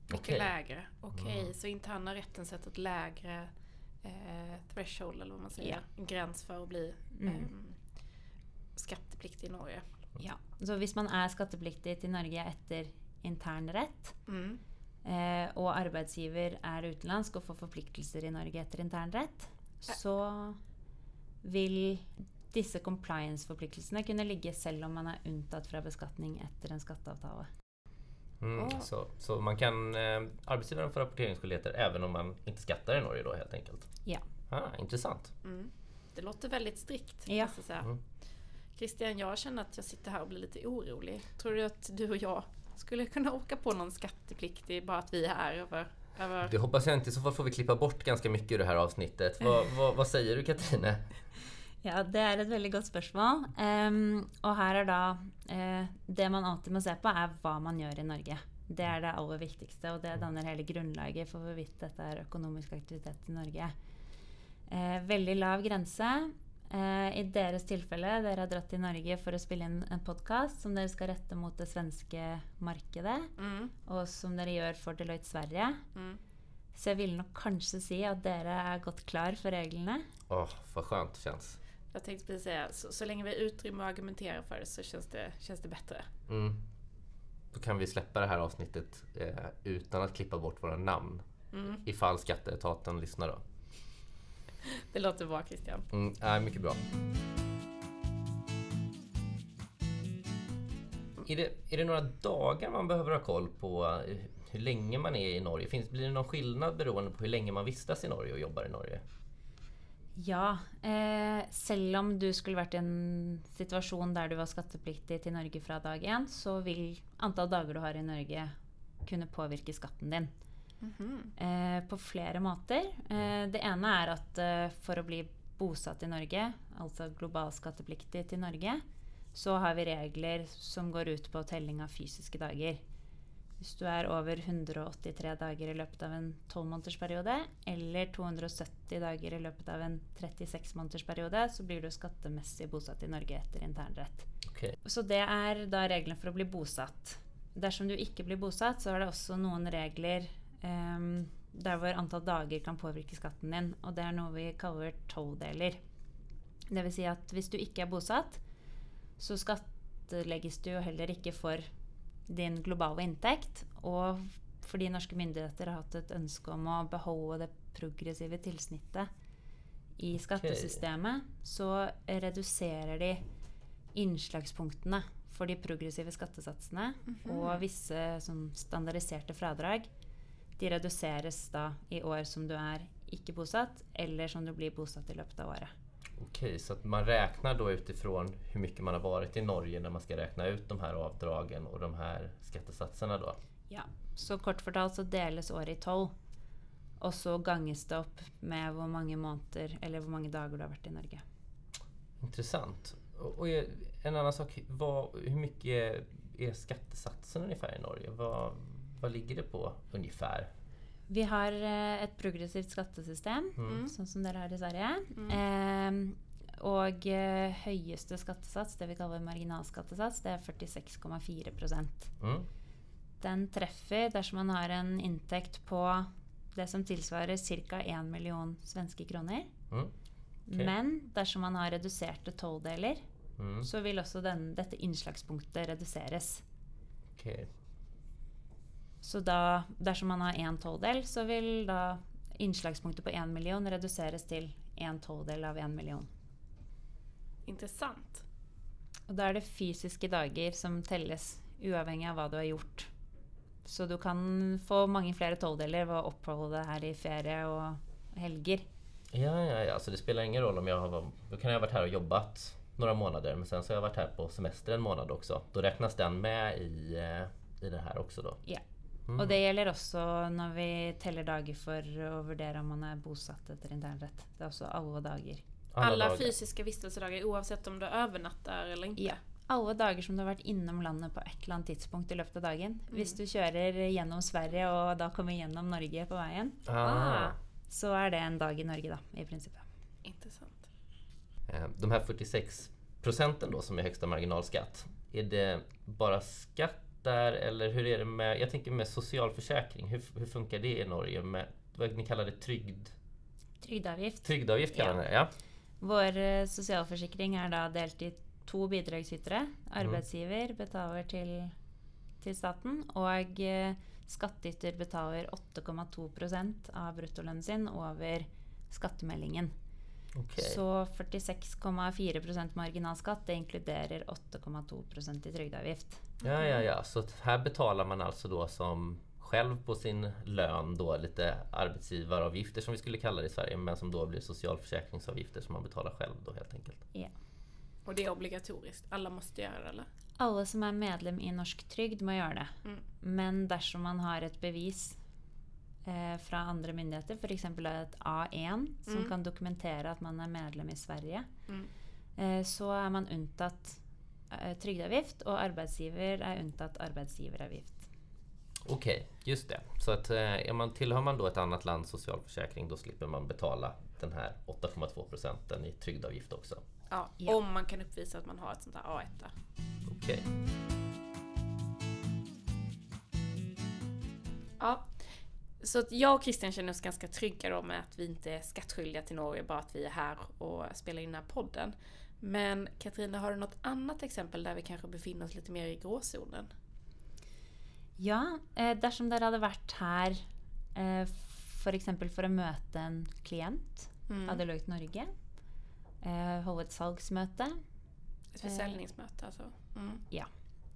Mycket 0.10 0.20
Okej. 0.20 0.38
lägre. 0.40 0.84
Okej, 1.02 1.54
så 1.54 1.68
interna 1.68 2.16
rätten 2.16 2.46
sätter 2.46 2.70
ett 2.72 2.78
lägre 2.78 3.48
eh, 4.04 4.56
threshold 4.74 5.22
eller 5.22 5.32
vad 5.32 5.42
man 5.42 5.52
säger. 5.52 5.80
En 5.98 6.06
gräns 6.06 6.44
för 6.44 6.64
att 6.64 6.70
bli 6.70 6.94
Mm. 7.20 7.34
ehm, 7.36 7.74
skattepliktig 8.76 9.48
i 9.48 9.52
Norge. 9.52 9.82
Ja. 10.20 10.34
Så 10.66 10.78
hvis 10.78 10.96
man 10.96 11.08
er 11.08 11.28
skattepliktig 11.30 12.00
til 12.02 12.10
Norge 12.10 12.44
etter 12.50 12.88
intern 13.24 13.70
rett, 13.70 14.14
Mm. 14.28 14.58
eh, 15.06 15.50
og 15.56 15.76
arbeidsgiver 15.76 16.58
er 16.64 16.82
utenlandsk 16.92 17.36
og 17.36 17.44
får 17.44 17.56
forpliktelser 17.56 18.24
i 18.26 18.32
Norge 18.32 18.62
etter 18.62 18.80
intern 18.80 19.12
rett, 19.12 19.48
så 19.80 20.54
vil 21.44 22.00
disse 22.54 22.80
compliance-forpliktelsene 22.80 24.04
kunne 24.04 24.24
ligge 24.26 24.54
selv 24.54 24.86
om 24.86 24.94
man 24.98 25.08
er 25.08 25.20
unntatt 25.26 25.68
fra 25.70 25.82
beskatning 25.82 26.38
etter 26.42 26.72
en 26.74 26.80
skatteavtale. 26.80 27.46
Mm, 28.42 28.60
Åh. 28.64 28.80
så, 28.82 29.08
så 29.20 29.40
man 29.42 29.58
kan, 29.58 29.96
eh, 29.96 30.22
arbetsgivaren 30.46 30.92
får 30.94 31.00
rapporteringsskyldigheter 31.00 31.74
även 31.74 32.04
om 32.04 32.12
man 32.12 32.36
inte 32.46 32.62
skattar 32.62 32.98
i 32.98 33.02
Norge 33.02 33.24
då 33.24 33.34
helt 33.34 33.54
enkelt? 33.54 33.88
Ja. 34.06 34.20
Ah, 34.50 34.70
intressant. 34.80 35.34
Mm. 35.44 35.72
Det 36.16 36.22
låter 36.22 36.50
väldigt 36.50 36.78
strikt. 36.78 37.28
Ja. 37.28 37.46
måste 37.46 37.60
jag 37.60 37.66
säga. 37.66 37.80
Mm. 37.80 38.00
Christian, 38.78 39.18
jag 39.18 39.38
känner 39.38 39.62
att 39.62 39.78
jag 39.78 39.86
sitter 39.86 40.12
här 40.12 40.22
och 40.22 40.28
blir 40.28 40.40
lite 40.40 40.68
orolig. 40.68 41.22
Tror 41.38 41.54
du 41.54 41.64
att 41.64 41.90
du 41.94 42.10
och 42.10 42.18
jag 42.18 42.44
skulle 42.76 43.06
kunna 43.06 43.32
åka 43.32 43.56
på 43.56 43.72
någon 43.72 43.92
skattepliktig 43.92 44.86
bara 44.86 44.98
att 44.98 45.14
vi 45.14 45.26
är 45.26 45.36
här 45.36 45.54
över... 45.54 45.88
över... 46.20 46.48
Det 46.52 46.58
hoppas 46.58 46.88
jag 46.88 46.96
inte, 46.96 47.10
i 47.10 47.14
så 47.14 47.22
fall 47.22 47.34
får 47.34 47.44
vi 47.44 47.52
klippa 47.52 47.76
bort 47.76 48.04
ganska 48.04 48.30
mycket 48.30 48.52
ur 48.52 48.58
det 48.58 48.66
här 48.66 48.76
avsnittet. 48.76 49.38
Vad, 49.42 49.66
vad, 49.78 49.96
vad 49.96 50.08
säger 50.08 50.36
du 50.36 50.44
Katrine? 50.44 50.96
Ja, 51.86 52.02
det 52.04 52.20
er 52.20 52.42
et 52.42 52.50
veldig 52.50 52.72
godt 52.74 52.88
spørsmål. 52.90 53.44
Ehm, 53.62 54.26
og 54.44 54.56
her 54.58 54.80
er 54.82 54.88
da 54.90 55.02
eh, 55.54 55.86
Det 56.08 56.26
man 56.34 56.46
alltid 56.46 56.74
må 56.74 56.82
se 56.84 56.96
på, 57.00 57.08
er 57.08 57.36
hva 57.44 57.54
man 57.64 57.78
gjør 57.80 58.02
i 58.02 58.08
Norge. 58.08 58.38
Det 58.68 58.84
er 58.84 59.04
det 59.06 59.14
aller 59.14 59.40
viktigste, 59.40 59.94
og 59.94 60.02
det 60.04 60.18
danner 60.20 60.50
hele 60.50 60.66
grunnlaget 60.68 61.30
for 61.30 61.46
hvorvidt 61.46 61.78
dette 61.80 62.04
er 62.04 62.24
økonomisk 62.26 62.74
aktivitet 62.76 63.30
i 63.30 63.38
Norge. 63.38 63.70
Eh, 64.72 64.98
veldig 65.08 65.38
lav 65.38 65.64
grense. 65.64 66.10
Eh, 66.74 67.20
I 67.20 67.24
deres 67.32 67.64
tilfelle, 67.64 68.18
dere 68.26 68.44
har 68.44 68.50
dratt 68.52 68.68
til 68.70 68.82
Norge 68.84 69.16
for 69.24 69.32
å 69.32 69.40
spille 69.40 69.64
inn 69.70 69.84
en 69.90 70.02
podkast 70.04 70.60
som 70.62 70.74
dere 70.76 70.90
skal 70.92 71.08
rette 71.14 71.36
mot 71.40 71.56
det 71.58 71.68
svenske 71.72 72.42
markedet, 72.60 73.22
Mm. 73.38 73.70
og 73.88 74.08
som 74.08 74.36
dere 74.36 74.52
gjør 74.52 74.76
for 74.76 74.94
Deloitte 74.94 75.26
Sverige. 75.30 75.70
Mm. 75.96 76.18
Så 76.76 76.90
jeg 76.92 76.98
ville 76.98 77.18
nok 77.18 77.32
kanskje 77.34 77.80
si 77.82 78.04
at 78.06 78.22
dere 78.22 78.58
er 78.76 78.80
godt 78.84 79.06
klar 79.06 79.36
for 79.36 79.50
reglene. 79.52 80.02
Åh, 80.30 80.50
vad 80.74 80.86
skönt 80.86 81.14
det 81.14 81.22
känns. 81.22 81.58
Jag 81.94 82.04
tänkte 82.04 82.26
precis 82.26 82.44
säga, 82.44 82.68
så, 82.72 82.92
så 82.92 83.06
länge 83.06 83.24
vi 83.24 83.30
har 83.30 83.38
utrymme 83.38 83.84
att 83.84 83.90
argumentera 83.90 84.44
för 84.44 84.60
det 84.60 84.66
så 84.66 84.84
känns 84.84 85.06
det, 85.08 85.32
känns 85.40 85.60
det 85.60 85.68
bättre. 85.70 86.04
Mm. 86.30 86.54
Då 87.54 87.60
kan 87.60 87.78
vi 87.78 87.88
släppa 87.88 88.20
det 88.20 88.28
här 88.28 88.40
avsnittet 88.40 89.04
eh, 89.16 89.46
utan 89.64 90.02
att 90.02 90.14
klippa 90.14 90.38
bort 90.38 90.64
våra 90.64 90.78
namn. 90.78 91.22
Mm. 91.54 91.76
Ifall 91.86 92.20
skatteetaten 92.20 93.00
lyssnar 93.00 93.28
då. 93.28 93.40
Det 94.94 95.00
låter 95.00 95.26
bra 95.26 95.44
Christian. 95.48 95.82
Mm, 95.92 96.14
äh, 96.22 96.40
mycket 96.40 96.62
bra. 96.62 96.74
Är 101.28 101.36
det, 101.36 101.50
är 101.70 101.78
det 101.78 101.86
några 101.86 102.02
dagar 102.02 102.70
man 102.70 102.88
behöver 102.88 103.12
ha 103.12 103.20
koll 103.20 103.50
på 103.60 103.86
eh, 103.86 104.16
hur 104.52 104.60
länge 104.60 104.98
man 104.98 105.16
är 105.16 105.30
i 105.30 105.40
Norge? 105.40 105.68
Finns, 105.68 105.90
blir 105.90 106.04
det 106.04 106.12
någon 106.12 106.28
skillnad 106.28 106.78
beroende 106.78 107.12
på 107.12 107.24
hur 107.24 107.28
länge 107.28 107.52
man 107.52 107.66
vistas 107.66 108.04
i 108.04 108.08
Norge 108.08 108.34
och 108.34 108.40
jobbar 108.40 108.66
i 108.66 108.70
Norge? 108.70 109.00
Ja. 110.26 110.58
Eh, 110.82 111.50
selv 111.52 111.98
om 111.98 112.16
du 112.20 112.32
skulle 112.34 112.58
vært 112.58 112.74
i 112.74 112.80
en 112.80 113.44
situasjon 113.58 114.16
der 114.16 114.32
du 114.32 114.38
var 114.40 114.50
skattepliktig 114.50 115.20
til 115.24 115.36
Norge 115.36 115.62
fra 115.62 115.78
dag 115.84 116.02
én, 116.02 116.26
så 116.32 116.58
vil 116.66 116.98
antall 117.22 117.52
dager 117.52 117.78
du 117.78 117.84
har 117.84 117.98
i 117.98 118.06
Norge 118.06 118.48
kunne 119.08 119.30
påvirke 119.30 119.76
skatten 119.76 120.10
din. 120.10 120.28
Mhm. 120.80 121.32
Eh, 121.38 121.84
på 121.90 121.98
flere 121.98 122.40
måter. 122.40 122.86
Eh, 123.10 123.48
det 123.50 123.62
ene 123.64 123.94
er 124.02 124.14
at 124.14 124.42
eh, 124.42 124.76
for 124.86 125.00
å 125.00 125.06
bli 125.08 125.24
bosatt 125.58 126.04
i 126.06 126.10
Norge, 126.12 126.52
altså 126.78 127.10
globalskattepliktig 127.18 128.28
til 128.30 128.40
Norge, 128.40 128.80
så 129.34 129.58
har 129.62 129.74
vi 129.78 129.88
regler 129.90 130.46
som 130.50 130.92
går 130.92 131.10
ut 131.16 131.32
på 131.32 131.44
telling 131.50 131.82
av 131.82 131.94
fysiske 131.94 132.38
dager. 132.42 132.78
Hvis 133.58 133.74
du 133.80 133.88
er 133.90 134.06
over 134.14 134.38
183 134.38 135.34
dager 135.40 135.72
i 135.72 135.76
løpet 135.78 136.04
av 136.06 136.12
en 136.14 136.28
12-månedersperiode, 136.46 137.38
eller 137.66 138.12
270 138.14 139.02
dager 139.02 139.34
i 139.34 139.40
løpet 139.42 139.72
av 139.74 139.82
en 139.82 140.00
36-månedersperiode, 140.20 141.48
så 141.50 141.66
blir 141.66 141.82
du 141.82 141.90
skattemessig 141.94 142.70
bosatt 142.70 143.02
i 143.02 143.10
Norge 143.10 143.40
etter 143.40 143.66
internrett. 143.66 144.28
Okej. 144.52 144.76
Så 144.86 145.02
det 145.02 145.24
er 145.24 145.64
da 145.74 145.88
reglene 145.90 146.20
for 146.22 146.30
å 146.30 146.38
bli 146.38 146.46
bosatt. 146.46 147.18
Dersom 147.58 147.90
du 147.90 147.96
ikke 147.98 148.28
blir 148.28 148.38
bosatt, 148.38 148.84
så 148.84 148.94
er 148.94 149.02
det 149.02 149.10
også 149.10 149.40
noen 149.42 149.66
regler 149.74 150.30
ehm, 150.66 151.28
der 151.58 151.80
hvor 151.82 151.98
antall 151.98 152.26
dager 152.26 152.64
kan 152.64 152.78
påvirke 152.78 153.18
skatten 153.18 153.54
din, 153.54 153.72
og 153.82 153.96
det 153.98 154.06
er 154.06 154.16
noe 154.16 154.34
vi 154.36 154.50
kaller 154.60 154.96
tolvdeler. 155.10 155.78
Det 156.68 156.84
vil 156.84 156.94
si 156.94 157.08
at 157.10 157.34
hvis 157.34 157.50
du 157.50 157.58
ikke 157.58 157.86
er 157.86 157.92
bosatt, 157.92 158.40
så 159.18 159.38
skattlegges 159.40 160.60
du 160.62 160.72
jo 160.76 160.84
heller 160.84 161.10
ikke 161.14 161.34
for 161.34 161.64
din 162.28 162.60
globale 162.62 163.08
inntekt, 163.08 163.64
og 163.88 164.22
fordi 164.68 164.90
norske 164.92 165.16
myndigheter 165.16 165.72
har 165.72 165.82
hatt 165.82 165.96
et 165.96 166.12
ønske 166.16 166.52
om 166.52 166.68
å 166.68 166.82
beholde 166.92 167.46
det 167.46 167.54
progressive 167.78 168.38
tilsnittet 168.44 169.08
i 170.04 170.14
skattesystemet, 170.22 171.24
så 171.48 171.88
reduserer 172.06 173.00
de 173.02 173.14
innslagspunktene 173.98 175.02
for 175.38 175.50
de 175.50 175.58
progressive 175.62 176.12
skattesatsene 176.14 176.92
og 177.34 177.50
visse 177.62 177.98
sånn, 178.26 178.48
standardiserte 178.58 179.36
fradrag. 179.38 179.86
De 180.60 180.70
reduseres 180.70 181.50
da 181.50 181.74
i 181.90 182.02
år 182.04 182.24
som 182.24 182.48
du 182.48 182.56
er 182.56 182.88
ikke 183.08 183.34
bosatt, 183.34 183.84
eller 183.94 184.28
som 184.28 184.46
du 184.46 184.54
blir 184.54 184.72
bosatt 184.76 185.10
i 185.10 185.14
løpet 185.14 185.40
av 185.40 185.50
året. 185.50 185.70
Okej, 186.22 186.60
så 186.60 186.74
att 186.74 186.84
man 186.84 187.06
räknar 187.06 187.54
då 187.58 187.72
utifrån 187.72 188.34
hur 188.54 188.60
mycket 188.60 188.84
man 188.84 188.94
har 188.94 189.02
varit 189.02 189.38
i 189.38 189.42
Norge 189.42 189.80
när 189.80 189.90
man 189.90 190.02
ska 190.02 190.18
räkna 190.18 190.48
ut 190.48 190.70
de 190.70 190.80
här 190.80 190.94
avdragen 190.94 191.68
och 191.68 191.80
de 191.80 191.94
här 191.94 192.30
skattesatserna 192.42 193.18
då? 193.18 193.36
Ja. 193.70 193.82
Så 194.16 194.38
kort 194.40 194.62
fortalt 194.62 194.96
så 194.96 195.04
deles 195.04 195.52
året 195.52 195.70
i 195.78 195.82
tolv. 195.82 196.08
Og 197.00 197.14
så 197.14 197.38
ganges 197.38 197.86
det 197.86 197.98
opp 197.98 198.22
med 198.40 198.74
hvor 198.74 198.88
mange 198.88 199.16
måneder 199.18 199.78
eller 199.82 200.00
hvor 200.00 200.10
mange 200.10 200.30
dager 200.34 200.58
du 200.58 200.64
har 200.64 200.70
vært 200.72 200.88
i 200.88 200.90
Norge. 200.90 201.22
Intressant. 202.24 202.96
Och, 203.20 203.38
och 203.40 203.50
är- 203.50 203.68
en 204.04 204.16
annan 204.16 204.34
sak, 204.34 204.60
vad, 204.68 205.16
hur 205.16 205.36
mycket 205.40 206.06
är 206.38 206.54
skattesatsen 206.54 207.44
ungefär 207.44 207.76
i 207.78 207.82
Norge? 207.82 208.10
Vad, 208.10 208.54
vad 209.02 209.12
ligger 209.12 209.36
det 209.36 209.44
på 209.52 209.74
ungefär? 209.94 210.48
Vi 211.08 211.24
har 211.24 211.52
eh, 211.52 212.04
et 212.04 212.18
progressivt 212.18 212.70
skattesystem, 212.70 213.52
Mm. 213.58 213.86
sånn 213.90 214.06
som 214.08 214.24
dere 214.24 214.38
har 214.38 214.54
i 214.54 214.58
Sverige. 214.58 214.90
Eh, 215.32 216.14
Og 216.60 217.06
eh, 217.06 217.52
høyeste 217.66 218.18
skattesats, 218.18 218.76
det 218.80 218.88
vi 218.90 218.96
kaller 218.96 219.20
marginalskattesats, 219.22 220.22
det 220.24 220.32
er 220.32 220.40
46,4 220.42 221.88
Mm. 222.24 222.46
Den 223.22 223.48
treffer 223.48 224.10
dersom 224.10 224.38
man 224.38 224.50
har 224.50 224.70
en 224.70 225.00
inntekt 225.00 225.60
på 225.66 226.06
det 226.56 226.68
som 226.70 226.84
tilsvarer 226.84 227.38
ca. 227.70 227.78
1 227.82 228.06
million 228.06 228.56
svenske 228.64 229.06
kroner. 229.06 229.44
Mm. 229.72 229.86
Ok. 229.86 230.56
Men 230.66 231.12
dersom 231.14 231.42
man 231.42 231.56
har 231.56 231.72
reduserte 231.72 232.32
tolvdeler, 232.32 232.98
Mm. 233.38 233.62
så 233.64 233.82
vil 233.84 234.00
også 234.00 234.22
den, 234.24 234.56
dette 234.56 234.76
innslagspunktet 234.82 235.68
reduseres. 235.68 236.42
Okej. 237.20 237.46
Så 239.08 239.20
da, 239.24 239.64
dersom 239.80 240.10
man 240.12 240.22
har 240.22 240.36
én 240.36 240.58
tolvdel, 240.60 241.06
så 241.08 241.24
vil 241.24 241.64
da 241.68 241.98
innslagspunktet 242.44 243.06
på 243.06 243.14
1 243.16 243.30
million 243.32 243.70
reduseres 243.72 244.26
til 244.28 244.50
en 244.76 245.00
tolvdel 245.00 245.46
av 245.48 245.56
1 245.58 245.72
million. 245.72 246.04
Intressant. 247.48 248.20
Og 249.08 249.16
da 249.16 249.30
er 249.30 249.38
det 249.38 249.46
fysiske 249.48 250.10
dager 250.12 250.52
som 250.60 250.82
telles, 250.84 251.38
uavhengig 251.64 252.10
av 252.12 252.20
hva 252.20 252.28
du 252.28 252.36
har 252.36 252.50
gjort. 252.50 252.84
Så 253.64 253.88
du 253.88 253.96
kan 253.96 254.20
få 254.68 254.84
mange 254.92 255.16
flere 255.16 255.40
tolvdeler 255.40 255.88
ved 255.88 256.02
å 256.02 256.12
oppholde 256.12 256.58
deg 256.58 256.70
her 256.74 256.92
i 256.92 256.94
ferie 257.08 257.42
og 257.48 258.20
helger. 258.20 258.68
Ja, 259.16 259.40
ja, 259.40 259.66
ja. 259.72 259.80
Så 259.80 259.92
det 259.92 260.04
spelar 260.04 260.28
ingen 260.28 260.44
roll 260.44 260.58
om 260.60 260.68
jag 260.68 260.84
har... 260.84 261.12
Då 261.32 261.38
kan 261.38 261.52
jag 261.52 261.60
ha 261.60 261.66
varit 261.66 261.80
här 261.80 261.88
och 261.88 261.96
jobbat 261.96 262.58
några 262.76 262.94
månader 262.94 263.36
men 263.36 263.46
sen 263.46 263.64
så 263.64 263.72
har 263.72 263.76
jag 263.76 263.82
varit 263.82 263.96
här 263.96 264.12
på 264.16 264.28
semester 264.28 264.74
en 264.74 264.82
månad 264.82 265.12
också. 265.12 265.42
Då 265.54 265.62
räknas 265.62 265.96
den 265.96 266.22
med 266.22 266.58
i, 266.58 266.96
eh, 266.96 267.68
i 267.68 267.70
det 267.70 267.78
här 267.78 267.98
också 267.98 268.22
då? 268.22 268.38
Ja. 268.46 268.60
Mm. 269.08 269.20
Og 269.20 269.28
det 269.28 269.38
gjelder 269.42 269.70
også 269.72 270.02
når 270.34 270.54
vi 270.58 270.70
teller 271.00 271.24
dager 271.24 271.56
for 271.56 271.82
å 272.10 272.24
vurdere 272.28 272.60
om 272.60 272.68
man 272.74 272.84
er 272.84 272.96
bosatt 273.00 273.50
etter 273.54 273.72
internrett. 273.72 274.26
Det 274.38 274.44
er 274.44 274.50
også 274.50 274.68
alle 274.72 275.02
dager. 275.02 275.40
Alla, 275.74 276.08
dagar. 276.10 276.18
fysiska 276.18 276.64
vistelsedagar 276.64 277.24
oavsett 277.30 277.68
om 277.68 277.80
du 277.80 277.86
övernattar 277.86 278.66
eller 278.74 278.88
inte? 278.88 279.04
Ja. 279.04 279.16
Alle 279.50 279.74
dager 279.80 280.02
som 280.04 280.18
du 280.18 280.24
har 280.26 280.34
vært 280.34 280.42
innom 280.44 280.82
landet 280.84 281.14
på 281.14 281.22
et 281.22 281.44
eller 281.44 281.56
annet 281.56 281.68
tidspunkt 281.72 282.12
i 282.12 282.16
løpet 282.20 282.36
av 282.36 282.42
dagen. 282.50 282.80
Hvis 282.92 283.14
du 283.16 283.24
kjører 283.24 283.78
gjennom 283.94 284.22
Sverige 284.22 284.66
og 284.68 284.98
da 285.00 285.08
kommer 285.16 285.32
gjennom 285.38 285.70
Norge 285.72 286.04
på 286.10 286.16
veien, 286.20 286.52
Ah. 286.68 287.32
så 287.70 287.94
er 287.96 288.10
det 288.12 288.20
en 288.20 288.38
dag 288.38 288.60
i 288.60 288.64
Norge, 288.68 288.90
da, 288.90 289.00
i 289.22 289.24
prinsippet. 289.26 289.62
Intressant. 290.04 290.68
Eh, 291.54 291.68
De 291.80 291.92
här 291.92 292.00
46 292.00 292.70
procenten 293.02 293.52
då 293.52 293.62
som 293.62 293.80
är 293.80 293.84
högsta 293.84 294.08
marginalskatt. 294.08 294.86
Är 295.14 295.24
det 295.24 295.60
bara 295.86 296.20
skatt 296.22 296.87
där 297.08 297.32
eller 297.34 297.70
hur 297.70 297.86
är 297.86 297.98
det 297.98 298.06
med, 298.06 298.40
jag 298.40 298.50
tänker 298.52 298.72
med 298.72 298.88
socialförsäkring. 298.88 299.88
Hur, 299.88 300.02
hur 300.20 300.26
funkar 300.26 300.60
det 300.60 300.78
i 300.80 300.86
Norge 300.86 301.22
med 301.24 301.46
vad 301.76 301.96
ni 301.96 302.06
kallar 302.06 302.26
det 302.26 302.40
trygd, 302.42 302.90
Trygdeavgift. 303.62 304.24
trygdeavgift 304.26 304.76
kallar 304.76 304.96
Ja. 304.96 305.04
det? 305.04 305.14
Ja. 305.14 305.28
Vår 305.80 306.18
eh, 306.18 306.46
sosialforsikring 306.46 307.36
er 307.36 307.50
da 307.54 307.68
delt 307.70 308.02
i 308.02 308.12
to 308.50 308.68
bidragsytere. 308.72 309.44
Arbeidsgiver 309.72 310.54
betaler 310.58 311.04
til, 311.12 311.32
til 312.24 312.36
staten, 312.36 312.80
og 312.96 313.40
eh, 313.44 313.76
skattyter 314.08 314.74
betaler 314.80 315.28
8,2% 315.56 316.72
av 316.74 316.96
bruttolønnen 316.98 317.44
sin 317.44 317.68
over 317.70 318.24
skattemeldingen. 318.72 319.52
Okej. 320.16 320.44
Så 320.44 320.86
46,4 320.86 322.50
marginalskatt, 322.54 323.28
det 323.28 323.34
inkluderer 323.34 324.04
8,2% 324.32 325.28
i 325.28 325.32
trygdeavgift. 325.32 326.02
Ja, 326.24 326.46
ja, 326.46 326.62
ja. 326.62 326.84
Så 326.84 327.04
här 327.22 327.38
betalar 327.38 327.86
man 327.86 328.02
alltså 328.02 328.28
då 328.28 328.48
som 328.48 329.00
själv 329.20 329.64
på 329.66 329.76
sin 329.76 330.12
lön 330.26 330.76
då 330.76 330.98
lite 330.98 331.38
arbetsgivaravgifter 331.52 332.62
som 332.62 332.72
vi 332.72 332.78
skulle 332.78 332.98
kalla 332.98 333.22
det 333.22 333.28
i 333.28 333.30
Sverige 333.30 333.58
men 333.58 333.78
som 333.78 333.92
då 333.92 334.06
blir 334.06 334.20
socialförsäkringsavgifter 334.20 335.42
som 335.42 335.54
man 335.54 335.64
betalar 335.64 335.92
själv 335.92 336.16
då 336.26 336.34
helt 336.34 336.54
enkelt. 336.54 336.78
Ja. 336.94 337.08
Och 337.86 337.96
det 337.96 338.06
är 338.06 338.10
obligatoriskt? 338.10 338.86
Alla 338.90 339.10
måste 339.10 339.42
göra 339.42 339.60
det 339.64 339.70
eller? 339.70 339.86
Alle 340.18 340.46
som 340.46 340.64
er 340.64 340.72
medlem 340.72 341.22
i 341.22 341.32
Norsk 341.32 341.64
Trygd, 341.70 342.02
må 342.02 342.12
gjøre 342.12 342.34
det. 342.34 342.70
Mm. 342.70 342.80
Men 343.00 343.48
dersom 343.48 343.82
man 343.82 344.00
har 344.00 344.22
et 344.22 344.42
bevis 344.42 344.98
eh, 345.88 346.18
fra 346.18 346.38
andre 346.38 346.74
myndigheter, 346.74 347.16
f.eks. 347.22 347.46
et 347.46 347.96
A1, 348.06 348.68
som 348.84 348.98
Mm. 348.98 349.10
kan 349.10 349.24
dokumentere 349.24 349.92
at 349.92 350.02
man 350.02 350.20
er 350.20 350.28
medlem 350.28 350.70
i 350.70 350.76
Sverige, 350.76 351.24
Mm. 351.48 351.68
eh, 352.18 352.44
så 352.44 352.72
er 352.86 352.90
man 352.90 353.08
unntatt 353.08 353.80
eh, 354.32 354.58
trygdeavgift, 354.58 355.22
og 355.22 355.40
arbeidsgiver 355.42 356.22
er 356.22 356.40
unntatt 356.40 356.78
arbeidsgiveravgift. 356.80 357.74
Okej, 358.70 359.08
just 359.24 359.48
det. 359.50 359.62
Så 359.80 359.92
att 359.92 360.10
eh, 360.10 360.18
är 360.50 360.54
man, 360.54 360.74
tillhör 360.74 361.02
man 361.02 361.18
då 361.18 361.28
ett 361.28 361.38
annat 361.38 361.66
lands 361.66 361.90
socialförsäkring 361.90 362.68
då 362.68 362.78
slipper 362.78 363.08
man 363.08 363.28
betala 363.28 363.74
den 364.00 364.12
här 364.14 364.34
8,2 364.46 365.04
procenten 365.10 365.66
i 365.66 365.72
trygdavgift 365.72 366.34
också. 366.34 366.56
Ja, 366.90 367.10
Ja. 367.18 367.36
Om 367.36 367.54
man 367.54 367.66
kan 367.66 367.82
uppvisa 367.82 368.18
att 368.18 368.26
man 368.26 368.40
har 368.40 368.52
ett 368.52 368.64
sånt 368.64 368.76
här 368.76 368.84
A1 368.84 369.08
där. 369.20 369.32
Okej. 369.98 370.24
Ja. 374.60 374.84
Så 375.64 375.80
att 375.80 375.92
jag 375.92 376.16
och 376.16 376.24
Christian 376.24 376.52
känner 376.52 376.70
oss 376.72 376.82
ganska 376.82 377.08
trygga 377.08 377.50
då 377.50 377.62
med 377.62 377.80
att 377.80 378.00
vi 378.00 378.06
inte 378.06 378.32
är 378.32 378.42
skattskyldiga 378.42 379.02
till 379.02 379.16
Norge, 379.16 379.44
bara 379.44 379.60
att 379.60 379.76
vi 379.76 379.86
är 379.86 379.90
här 379.90 380.18
och 380.38 380.66
spelar 380.74 381.02
in 381.02 381.12
den 381.12 381.22
här 381.22 381.30
podden. 381.30 381.76
Men 382.20 382.68
Katarina, 382.80 383.20
har 383.20 383.32
du 383.32 383.38
något 383.38 383.58
annat 383.62 384.04
exempel 384.04 384.44
där 384.44 384.56
vi 384.56 384.62
kanske 384.62 384.88
befinner 384.88 385.26
oss 385.26 385.36
lite 385.36 385.52
mer 385.52 385.68
i 385.68 385.76
gråzonen? 385.76 386.46
Ja, 387.98 388.40
eh, 388.56 388.78
dersom 388.78 389.10
dere 389.10 389.26
hadde 389.26 389.40
vært 389.42 389.72
her 389.80 390.14
eh, 390.76 391.02
f.eks. 391.62 391.86
For, 391.86 392.10
for 392.14 392.28
å 392.28 392.34
møte 392.34 392.80
en 392.80 393.06
klient 393.24 393.90
Mm. 394.10 394.30
av 394.30 394.38
Deloitte 394.40 394.70
Norge, 394.72 395.04
eh, 396.06 396.42
holde 396.46 396.64
et 396.64 396.72
salgsmøte, 396.72 397.44
Ett 398.34 398.42
försäljningsmöte 398.42 399.26
alltså. 399.26 399.44
Mm. 399.76 400.00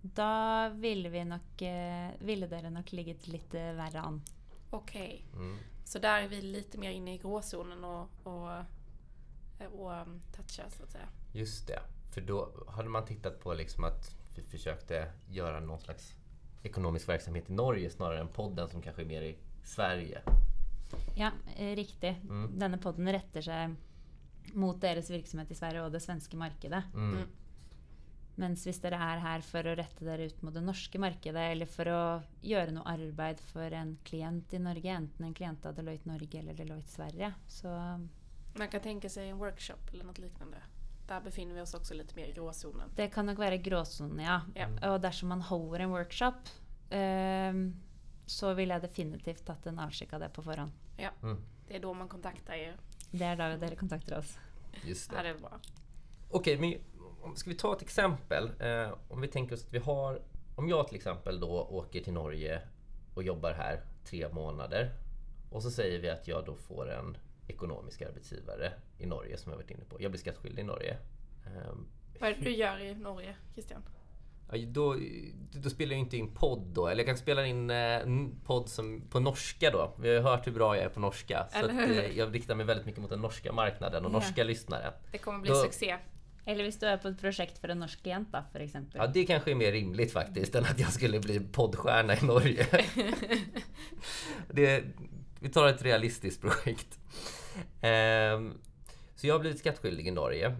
da 0.01 0.69
ville, 0.69 1.09
vi 1.09 1.23
nok, 1.25 1.61
eh, 1.61 2.11
ville 2.19 2.47
dere 2.47 2.69
nok 2.69 2.91
ligget 2.91 3.27
litt 3.27 3.53
eh, 3.53 3.71
verre 3.77 4.01
an. 4.01 4.21
Okej. 4.71 5.25
Mm. 5.33 5.57
Så 5.85 5.99
där 5.99 6.21
är 6.21 6.27
vi 6.27 6.41
lite 6.41 6.77
mer 6.77 6.91
inne 6.91 7.13
i 7.13 7.17
gråzonen 7.17 7.83
och, 7.83 8.07
och, 8.23 8.49
och 9.79 9.91
um, 9.91 10.21
touchar 10.35 10.69
så 10.69 10.83
att 10.83 10.91
säga. 10.91 11.07
Just 11.31 11.67
det. 11.67 11.79
För 12.11 12.21
då 12.21 12.65
hade 12.67 12.89
man 12.89 13.05
tittat 13.05 13.39
på 13.39 13.53
liksom 13.53 13.83
att 13.83 14.15
vi 14.35 14.43
försökte 14.43 15.11
göra 15.29 15.59
någon 15.59 15.79
slags 15.79 16.13
ekonomisk 16.63 17.09
verksamhet 17.09 17.49
i 17.49 17.53
Norge 17.53 17.89
snarare 17.89 18.19
än 18.19 18.27
podden 18.27 18.69
som 18.69 18.81
kanske 18.81 19.01
är 19.01 19.05
mer 19.05 19.21
i 19.21 19.37
Sverige. 19.63 20.21
Ja, 21.15 21.31
eh, 21.57 21.75
riktig. 21.75 22.21
Mm. 22.23 22.59
Denne 22.59 22.77
podden 22.77 23.11
retter 23.11 23.41
seg 23.41 23.75
mot 24.53 24.81
deres 24.81 25.09
virksomhet 25.09 25.51
i 25.51 25.55
Sverige 25.55 25.83
og 25.85 25.93
det 25.93 26.01
svenske 26.03 26.37
markedet. 26.37 26.83
Mm. 26.93 27.13
Mm. 27.13 27.27
Mens 28.35 28.63
hvis 28.65 28.79
dere 28.81 28.95
er 28.95 29.19
her 29.19 29.41
for 29.41 29.67
å 29.67 29.75
rette 29.75 30.05
dere 30.05 30.25
ut 30.25 30.41
mot 30.41 30.53
det 30.53 30.61
norske 30.63 30.99
markedet, 30.99 31.51
eller 31.51 31.65
for 31.65 31.85
å 31.91 32.01
gjøre 32.41 32.71
noe 32.71 32.87
arbeid 32.87 33.39
for 33.51 33.71
en 33.75 33.97
klient 34.07 34.53
i 34.53 34.59
Norge, 34.59 34.89
enten 34.95 35.25
en 35.25 35.33
klient 35.33 35.65
av 35.65 35.75
Deloitte 35.75 36.07
Norge 36.09 36.39
eller 36.39 36.53
Deloitte 36.53 36.89
Sverige, 36.91 37.33
så 37.47 37.67
Man 38.55 38.67
kan 38.67 38.81
tänka 38.81 39.09
sig 39.09 39.29
en 39.29 39.37
workshop 39.37 39.89
eller 39.93 40.03
något 40.03 40.17
liknande. 40.19 40.57
Där 41.07 41.21
befinner 41.21 41.55
vi 41.55 41.61
oss 41.61 41.73
också 41.73 41.93
lite 41.93 42.15
mer 42.15 42.27
i 42.27 42.31
gråzonen. 42.31 42.89
det 42.95 43.07
kan 43.07 43.25
nok 43.25 43.37
være 43.39 43.57
gråsone, 43.57 44.23
ja. 44.23 44.41
Ja. 44.55 44.67
Og 44.91 45.01
dersom 45.01 45.29
man 45.29 45.41
holder 45.41 45.79
en 45.79 45.89
workshop, 45.91 46.49
ehm, 46.89 47.73
så 48.25 48.53
ville 48.53 48.73
jeg 48.73 48.81
definitivt 48.81 49.45
tatt 49.45 49.65
en 49.67 49.79
avskikk 49.79 50.13
av 50.13 50.19
det 50.19 50.29
på 50.29 50.41
forhånd. 50.43 50.71
Mm. 51.23 51.37
Det 51.67 51.75
är 51.75 51.79
då 51.79 51.93
man 51.93 52.07
kontaktar 52.07 52.53
er. 52.53 52.75
Det 53.11 53.21
er 53.25 53.35
da 53.35 53.57
dere 53.57 53.75
kontakter 53.75 54.17
oss. 54.17 54.37
Just 54.83 55.11
Ja, 55.11 55.17
det. 55.17 55.23
det 55.23 55.35
är 55.35 55.39
bra. 55.39 55.59
Okej, 56.29 56.57
men 56.57 56.73
om- 57.21 57.35
ska 57.35 57.49
vi 57.49 57.55
ta 57.55 57.73
ett 57.75 57.81
exempel? 57.81 58.51
Eh, 58.59 58.93
om 59.07 59.21
vi 59.21 59.27
tänker 59.27 59.55
oss 59.55 59.65
att 59.65 59.73
vi 59.73 59.79
har... 59.79 60.21
Om 60.55 60.69
jag 60.69 60.87
till 60.87 60.95
exempel 60.97 61.39
då 61.39 61.47
åker 61.61 62.01
till 62.01 62.13
Norge 62.13 62.61
och 63.15 63.23
jobbar 63.23 63.51
här 63.53 63.81
tre 64.05 64.29
månader 64.33 64.91
och 65.51 65.63
så 65.63 65.71
säger 65.71 65.99
vi 65.99 66.09
att 66.09 66.27
jag 66.27 66.45
då 66.45 66.55
får 66.55 66.91
en 66.91 67.17
ekonomisk 67.47 68.01
arbetsgivare 68.01 68.73
i 68.97 69.05
Norge 69.05 69.37
som 69.37 69.51
jag 69.51 69.57
varit 69.57 69.71
inne 69.71 69.83
på. 69.89 70.01
Jag 70.01 70.11
blir 70.11 70.19
skattskyldig 70.19 70.61
i 70.61 70.65
Norge. 70.65 70.97
Ehm, 71.45 71.87
Vad 72.19 72.29
är 72.29 72.33
det 72.35 72.41
du 72.41 72.51
gör 72.55 72.79
i 72.79 72.95
Norge, 72.95 73.35
Christian? 73.53 73.81
Ja, 74.51 74.57
då, 74.67 74.97
då 75.51 75.69
spelar 75.69 75.91
jag 75.91 75.99
inte 75.99 76.17
in 76.17 76.33
podd 76.35 76.61
då. 76.73 76.87
Eller 76.87 76.99
jag 76.99 77.07
kan 77.07 77.17
spela 77.17 77.45
in 77.45 77.69
eh, 77.69 78.01
podd 78.45 78.69
som, 78.69 79.01
på 79.09 79.19
norska 79.19 79.71
då. 79.71 79.93
Vi 79.99 80.07
har 80.07 80.15
ju 80.15 80.21
hört 80.21 80.47
hur 80.47 80.51
bra 80.51 80.75
jag 80.75 80.85
är 80.85 80.89
på 80.89 80.99
norska. 80.99 81.47
Så 81.51 81.65
att, 81.65 81.71
eh, 81.71 82.17
jag 82.17 82.35
riktar 82.35 82.55
mig 82.55 82.65
väldigt 82.65 82.85
mycket 82.85 83.01
mot 83.01 83.09
den 83.09 83.21
norska 83.21 83.51
marknaden 83.53 84.05
och 84.05 84.11
Ja. 84.11 84.13
norska 84.13 84.43
lyssnare. 84.43 84.93
Det 85.11 85.17
kommer 85.17 85.39
bli 85.39 85.49
Då- 85.49 85.55
succé. 85.63 85.97
Eller 86.45 86.65
hvis 86.65 86.79
du 86.81 86.87
er 86.89 86.97
på 86.97 87.11
et 87.11 87.19
prosjekt 87.21 87.59
for 87.61 87.69
en 87.69 87.83
norsk 87.83 88.01
klient, 88.01 88.31
da, 88.33 88.43
f.eks. 88.49 88.75
Ja, 88.93 89.07
det 89.07 89.25
kanske 89.29 89.51
är 89.51 89.55
mer 89.55 89.71
rimligt 89.71 90.13
faktiskt 90.13 90.55
än 90.55 90.65
att 90.65 90.79
jag 90.79 90.93
skulle 90.93 91.19
bli 91.19 91.39
poddstjärna 91.39 92.17
i 92.17 92.25
Norge. 92.25 92.67
det, 94.47 94.83
vi 95.39 95.49
tar 95.49 95.67
ett 95.67 95.81
realistiskt 95.81 96.41
projekt. 96.41 96.99
Ehm, 97.81 98.53
så 99.15 99.27
jag 99.27 99.33
har 99.33 99.39
blivit 99.39 99.59
skattskyldig 99.59 100.07
i 100.07 100.11
Norge. 100.11 100.55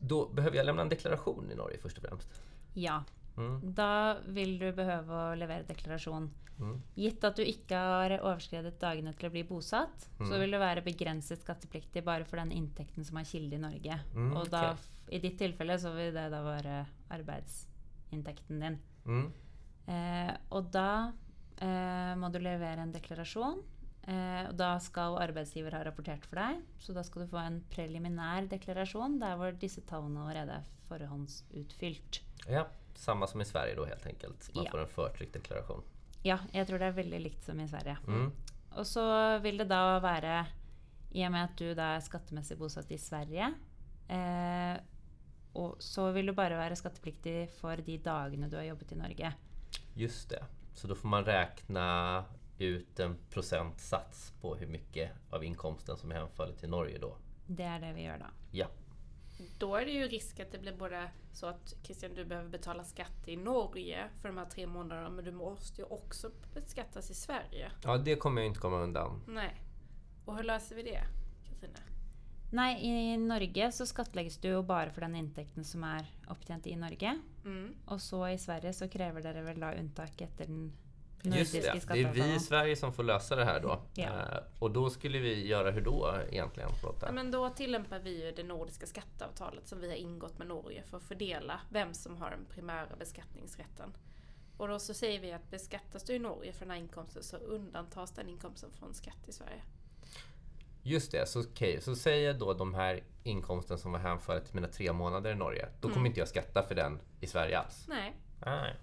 Då 0.00 0.28
behöver 0.28 0.56
jag 0.56 0.66
lämna 0.66 0.82
en 0.82 0.88
deklaration 0.88 1.50
i 1.52 1.54
Norge 1.54 1.78
först 1.82 1.98
och 1.98 2.04
främst. 2.04 2.28
Ja. 2.74 3.04
Mm. 3.38 3.56
Da 3.78 3.88
vil 4.34 4.56
du 4.58 4.66
behøve 4.74 5.14
å 5.14 5.36
levere 5.38 5.66
deklarasjon. 5.68 6.28
Mm. 6.58 6.72
Gitt 6.98 7.22
at 7.24 7.36
du 7.38 7.44
ikke 7.46 7.78
har 7.78 8.16
overskredet 8.18 8.80
dagene 8.82 9.12
til 9.14 9.28
å 9.28 9.32
bli 9.32 9.44
bosatt, 9.46 10.08
så 10.18 10.32
Mm. 10.32 10.40
vil 10.40 10.50
det 10.56 10.60
være 10.60 10.82
begrenset 10.82 11.38
skattepliktig 11.44 12.02
bare 12.04 12.24
for 12.26 12.36
den 12.42 12.50
inntekten 12.50 13.04
som 13.06 13.16
er 13.20 13.28
kilde 13.30 13.54
i 13.54 13.62
Norge. 13.62 14.00
Og 14.34 14.50
da, 14.50 14.72
ok. 14.72 14.78
i 15.14 15.18
ditt 15.22 15.38
tilfelle 15.38 15.78
så 15.78 15.94
vil 15.94 16.12
det 16.12 16.30
da 16.34 16.42
være 16.42 16.80
arbeidsinntekten 17.14 18.60
din. 18.60 18.78
Mm. 19.06 19.32
Eh, 19.88 20.34
og 20.50 20.70
da 20.74 21.12
eh, 21.60 22.14
må 22.18 22.30
du 22.32 22.38
levere 22.42 22.82
en 22.84 22.92
deklarasjon. 22.92 23.62
Eh, 24.08 24.48
og 24.48 24.56
da 24.56 24.78
skal 24.80 25.18
arbeidsgiver 25.20 25.74
ha 25.76 25.82
rapportert 25.84 26.24
for 26.26 26.36
deg, 26.40 26.62
så 26.80 26.94
da 26.96 27.02
skal 27.04 27.22
du 27.24 27.28
få 27.28 27.40
en 27.44 27.60
preliminær 27.70 28.46
deklarasjon 28.48 29.18
der 29.20 29.36
hvor 29.36 29.52
disse 29.60 29.82
tallene 29.88 30.22
allerede 30.24 30.58
er 30.62 30.68
forhåndsutfylt. 30.88 32.20
Ja, 32.48 32.64
samma 32.98 33.26
som 33.26 33.40
i 33.40 33.44
Sverige 33.44 33.74
då 33.74 33.84
helt 33.84 34.06
enkelt. 34.06 34.50
Man 34.54 34.64
Ja. 34.64 34.70
får 34.70 34.78
en 34.80 34.88
förtryckt 34.88 35.32
deklaration. 35.32 35.82
Ja, 36.22 36.38
jeg 36.52 36.66
tror 36.66 36.78
det 36.78 36.86
er 36.86 36.92
veldig 36.92 37.20
likt 37.20 37.44
som 37.44 37.60
i 37.60 37.68
Sverige. 37.68 37.96
Mm. 38.06 38.32
Og 38.76 38.86
så 38.86 39.38
vil 39.42 39.58
det 39.58 39.68
da 39.70 39.98
være, 40.00 40.46
i 41.12 41.24
og 41.26 41.32
med 41.32 41.44
at 41.44 41.56
du 41.56 41.74
da 41.74 41.94
er 41.96 42.00
skattemessig 42.00 42.58
bosatt 42.58 42.90
i 42.90 42.98
Sverige, 42.98 43.54
eh, 44.08 44.80
og 45.54 45.76
så 45.82 46.10
vil 46.12 46.26
du 46.26 46.32
bare 46.36 46.58
være 46.58 46.76
skattepliktig 46.76 47.48
for 47.60 47.76
de 47.76 47.96
dagene 47.98 48.48
du 48.50 48.56
har 48.56 48.64
jobbet 48.68 48.92
i 48.92 48.98
Norge. 48.98 49.32
Just 49.94 50.28
det. 50.30 50.44
Så 50.74 50.86
då 50.88 50.94
får 50.94 51.08
man 51.08 51.24
räkna 51.24 52.24
ut 52.58 53.00
en 53.00 53.16
procentsats 53.30 54.32
på 54.40 54.54
hur 54.56 54.66
mycket 54.66 55.10
av 55.30 55.44
inkomsten 55.44 55.96
som 55.96 56.10
är 56.10 56.14
hänförlig 56.14 56.58
till 56.58 56.68
Norge 56.68 56.98
då. 56.98 57.16
Det 57.46 57.64
er 57.64 57.78
det 57.80 57.92
vi 57.94 58.02
gjør 58.02 58.18
da. 58.18 58.30
Ja. 58.52 58.66
Då 59.58 59.76
är 59.76 59.84
det 59.84 59.90
ju 59.90 60.08
risk 60.08 60.40
att 60.40 60.52
det 60.52 60.58
blir 60.58 60.76
både 60.76 61.10
så 61.32 61.46
att 61.46 61.74
Christian 61.82 62.14
du 62.14 62.24
behöver 62.24 62.48
betala 62.48 62.84
skatt 62.84 63.28
i 63.28 63.36
Norge 63.36 64.08
för 64.20 64.28
de 64.28 64.38
här 64.38 64.46
tre 64.46 64.66
månaderna 64.66 65.10
men 65.10 65.24
du 65.24 65.32
måste 65.32 65.82
ju 65.82 65.86
också 65.86 66.30
beskattas 66.54 67.10
i 67.10 67.14
Sverige. 67.14 67.70
Ja, 67.84 67.98
det 67.98 68.16
kommer 68.16 68.40
jag 68.40 68.48
inte 68.48 68.60
komma 68.60 68.80
undan. 68.80 69.22
Nej. 69.26 69.56
Och 70.24 70.36
hur 70.36 70.42
löser 70.42 70.76
vi 70.76 70.82
det, 70.82 71.02
Katrine? 71.48 71.78
Nei, 72.50 72.80
i 72.80 73.16
Norge 73.16 73.72
så 73.72 73.86
skattlegges 73.86 74.38
du 74.38 74.48
jo 74.48 74.62
bare 74.62 74.90
for 74.90 75.04
den 75.04 75.16
inntekten 75.16 75.64
som 75.64 75.84
er 75.84 76.06
opptjent 76.32 76.66
i 76.66 76.76
Norge. 76.76 77.18
Mm. 77.44 77.74
Og 77.86 78.00
så 78.00 78.22
i 78.28 78.38
Sverige 78.40 78.72
så 78.72 78.88
krever 78.88 79.24
dere 79.24 79.42
vel 79.44 79.60
da 79.60 79.74
unntak 79.76 80.20
etter 80.24 80.48
den 80.48 80.70
Just 81.22 81.52
det, 81.52 81.60
det 81.92 82.02
är 82.02 82.12
vi 82.12 82.34
i. 82.34 82.40
Sverige 82.40 82.76
som 82.76 82.92
får 82.92 83.02
lösa 83.02 83.36
det 83.36 83.44
här 83.44 83.60
då. 83.60 83.80
Eh, 83.96 84.38
och 84.58 84.70
då 84.70 84.90
skulle 84.90 85.18
vi 85.18 85.46
göra 85.46 85.70
hur 85.70 85.80
då 85.80 86.14
egentligen? 86.30 86.70
Ja, 87.02 87.12
men 87.12 87.30
då 87.30 87.50
tillämpar 87.50 87.98
vi 87.98 88.24
ju 88.24 88.32
det 88.32 88.42
nordiska 88.42 88.86
skatteavtalet 88.86 89.68
som 89.68 89.80
vi 89.80 89.88
har 89.88 89.96
ingått 89.96 90.38
med 90.38 90.46
Norge 90.46 90.82
för 90.82 90.96
att 90.96 91.02
fördela 91.02 91.60
vem 91.70 91.94
som 91.94 92.16
har 92.16 92.30
den 92.30 92.46
primära 92.54 92.96
beskattningsrätten. 92.98 93.92
Och 94.56 94.68
då 94.68 94.78
så 94.78 94.94
säger 94.94 95.20
vi 95.20 95.32
att 95.32 95.50
beskattas 95.50 96.04
du 96.04 96.12
i 96.14 96.18
Norge 96.18 96.52
för 96.52 96.60
den 96.60 96.70
här 96.70 96.78
inkomsten 96.78 97.22
så 97.22 97.36
undantas 97.36 98.10
den 98.10 98.28
inkomsten 98.28 98.70
från 98.78 98.94
skatt 98.94 99.28
i 99.28 99.32
Sverige. 99.32 99.60
Just 100.82 101.12
det, 101.12 101.28
så, 101.28 101.40
okej, 101.40 101.80
så 101.80 101.96
säger 101.96 102.34
då 102.34 102.52
de 102.54 102.74
här 102.74 103.02
inkomsten 103.22 103.78
som 103.78 103.92
var 103.92 103.98
hänförda 103.98 104.40
till 104.40 104.54
mina 104.54 104.68
tre 104.68 104.92
månader 104.92 105.30
i 105.32 105.34
Norge. 105.34 105.68
Då 105.80 105.88
kommer 105.88 105.96
Mm. 105.96 106.06
inte 106.06 106.20
jag 106.20 106.28
skatta 106.28 106.62
för 106.62 106.74
den 106.74 107.00
i 107.20 107.26
Sverige 107.26 107.58
alls. 107.58 107.84
Nej. 107.88 108.16
Nej. 108.44 108.76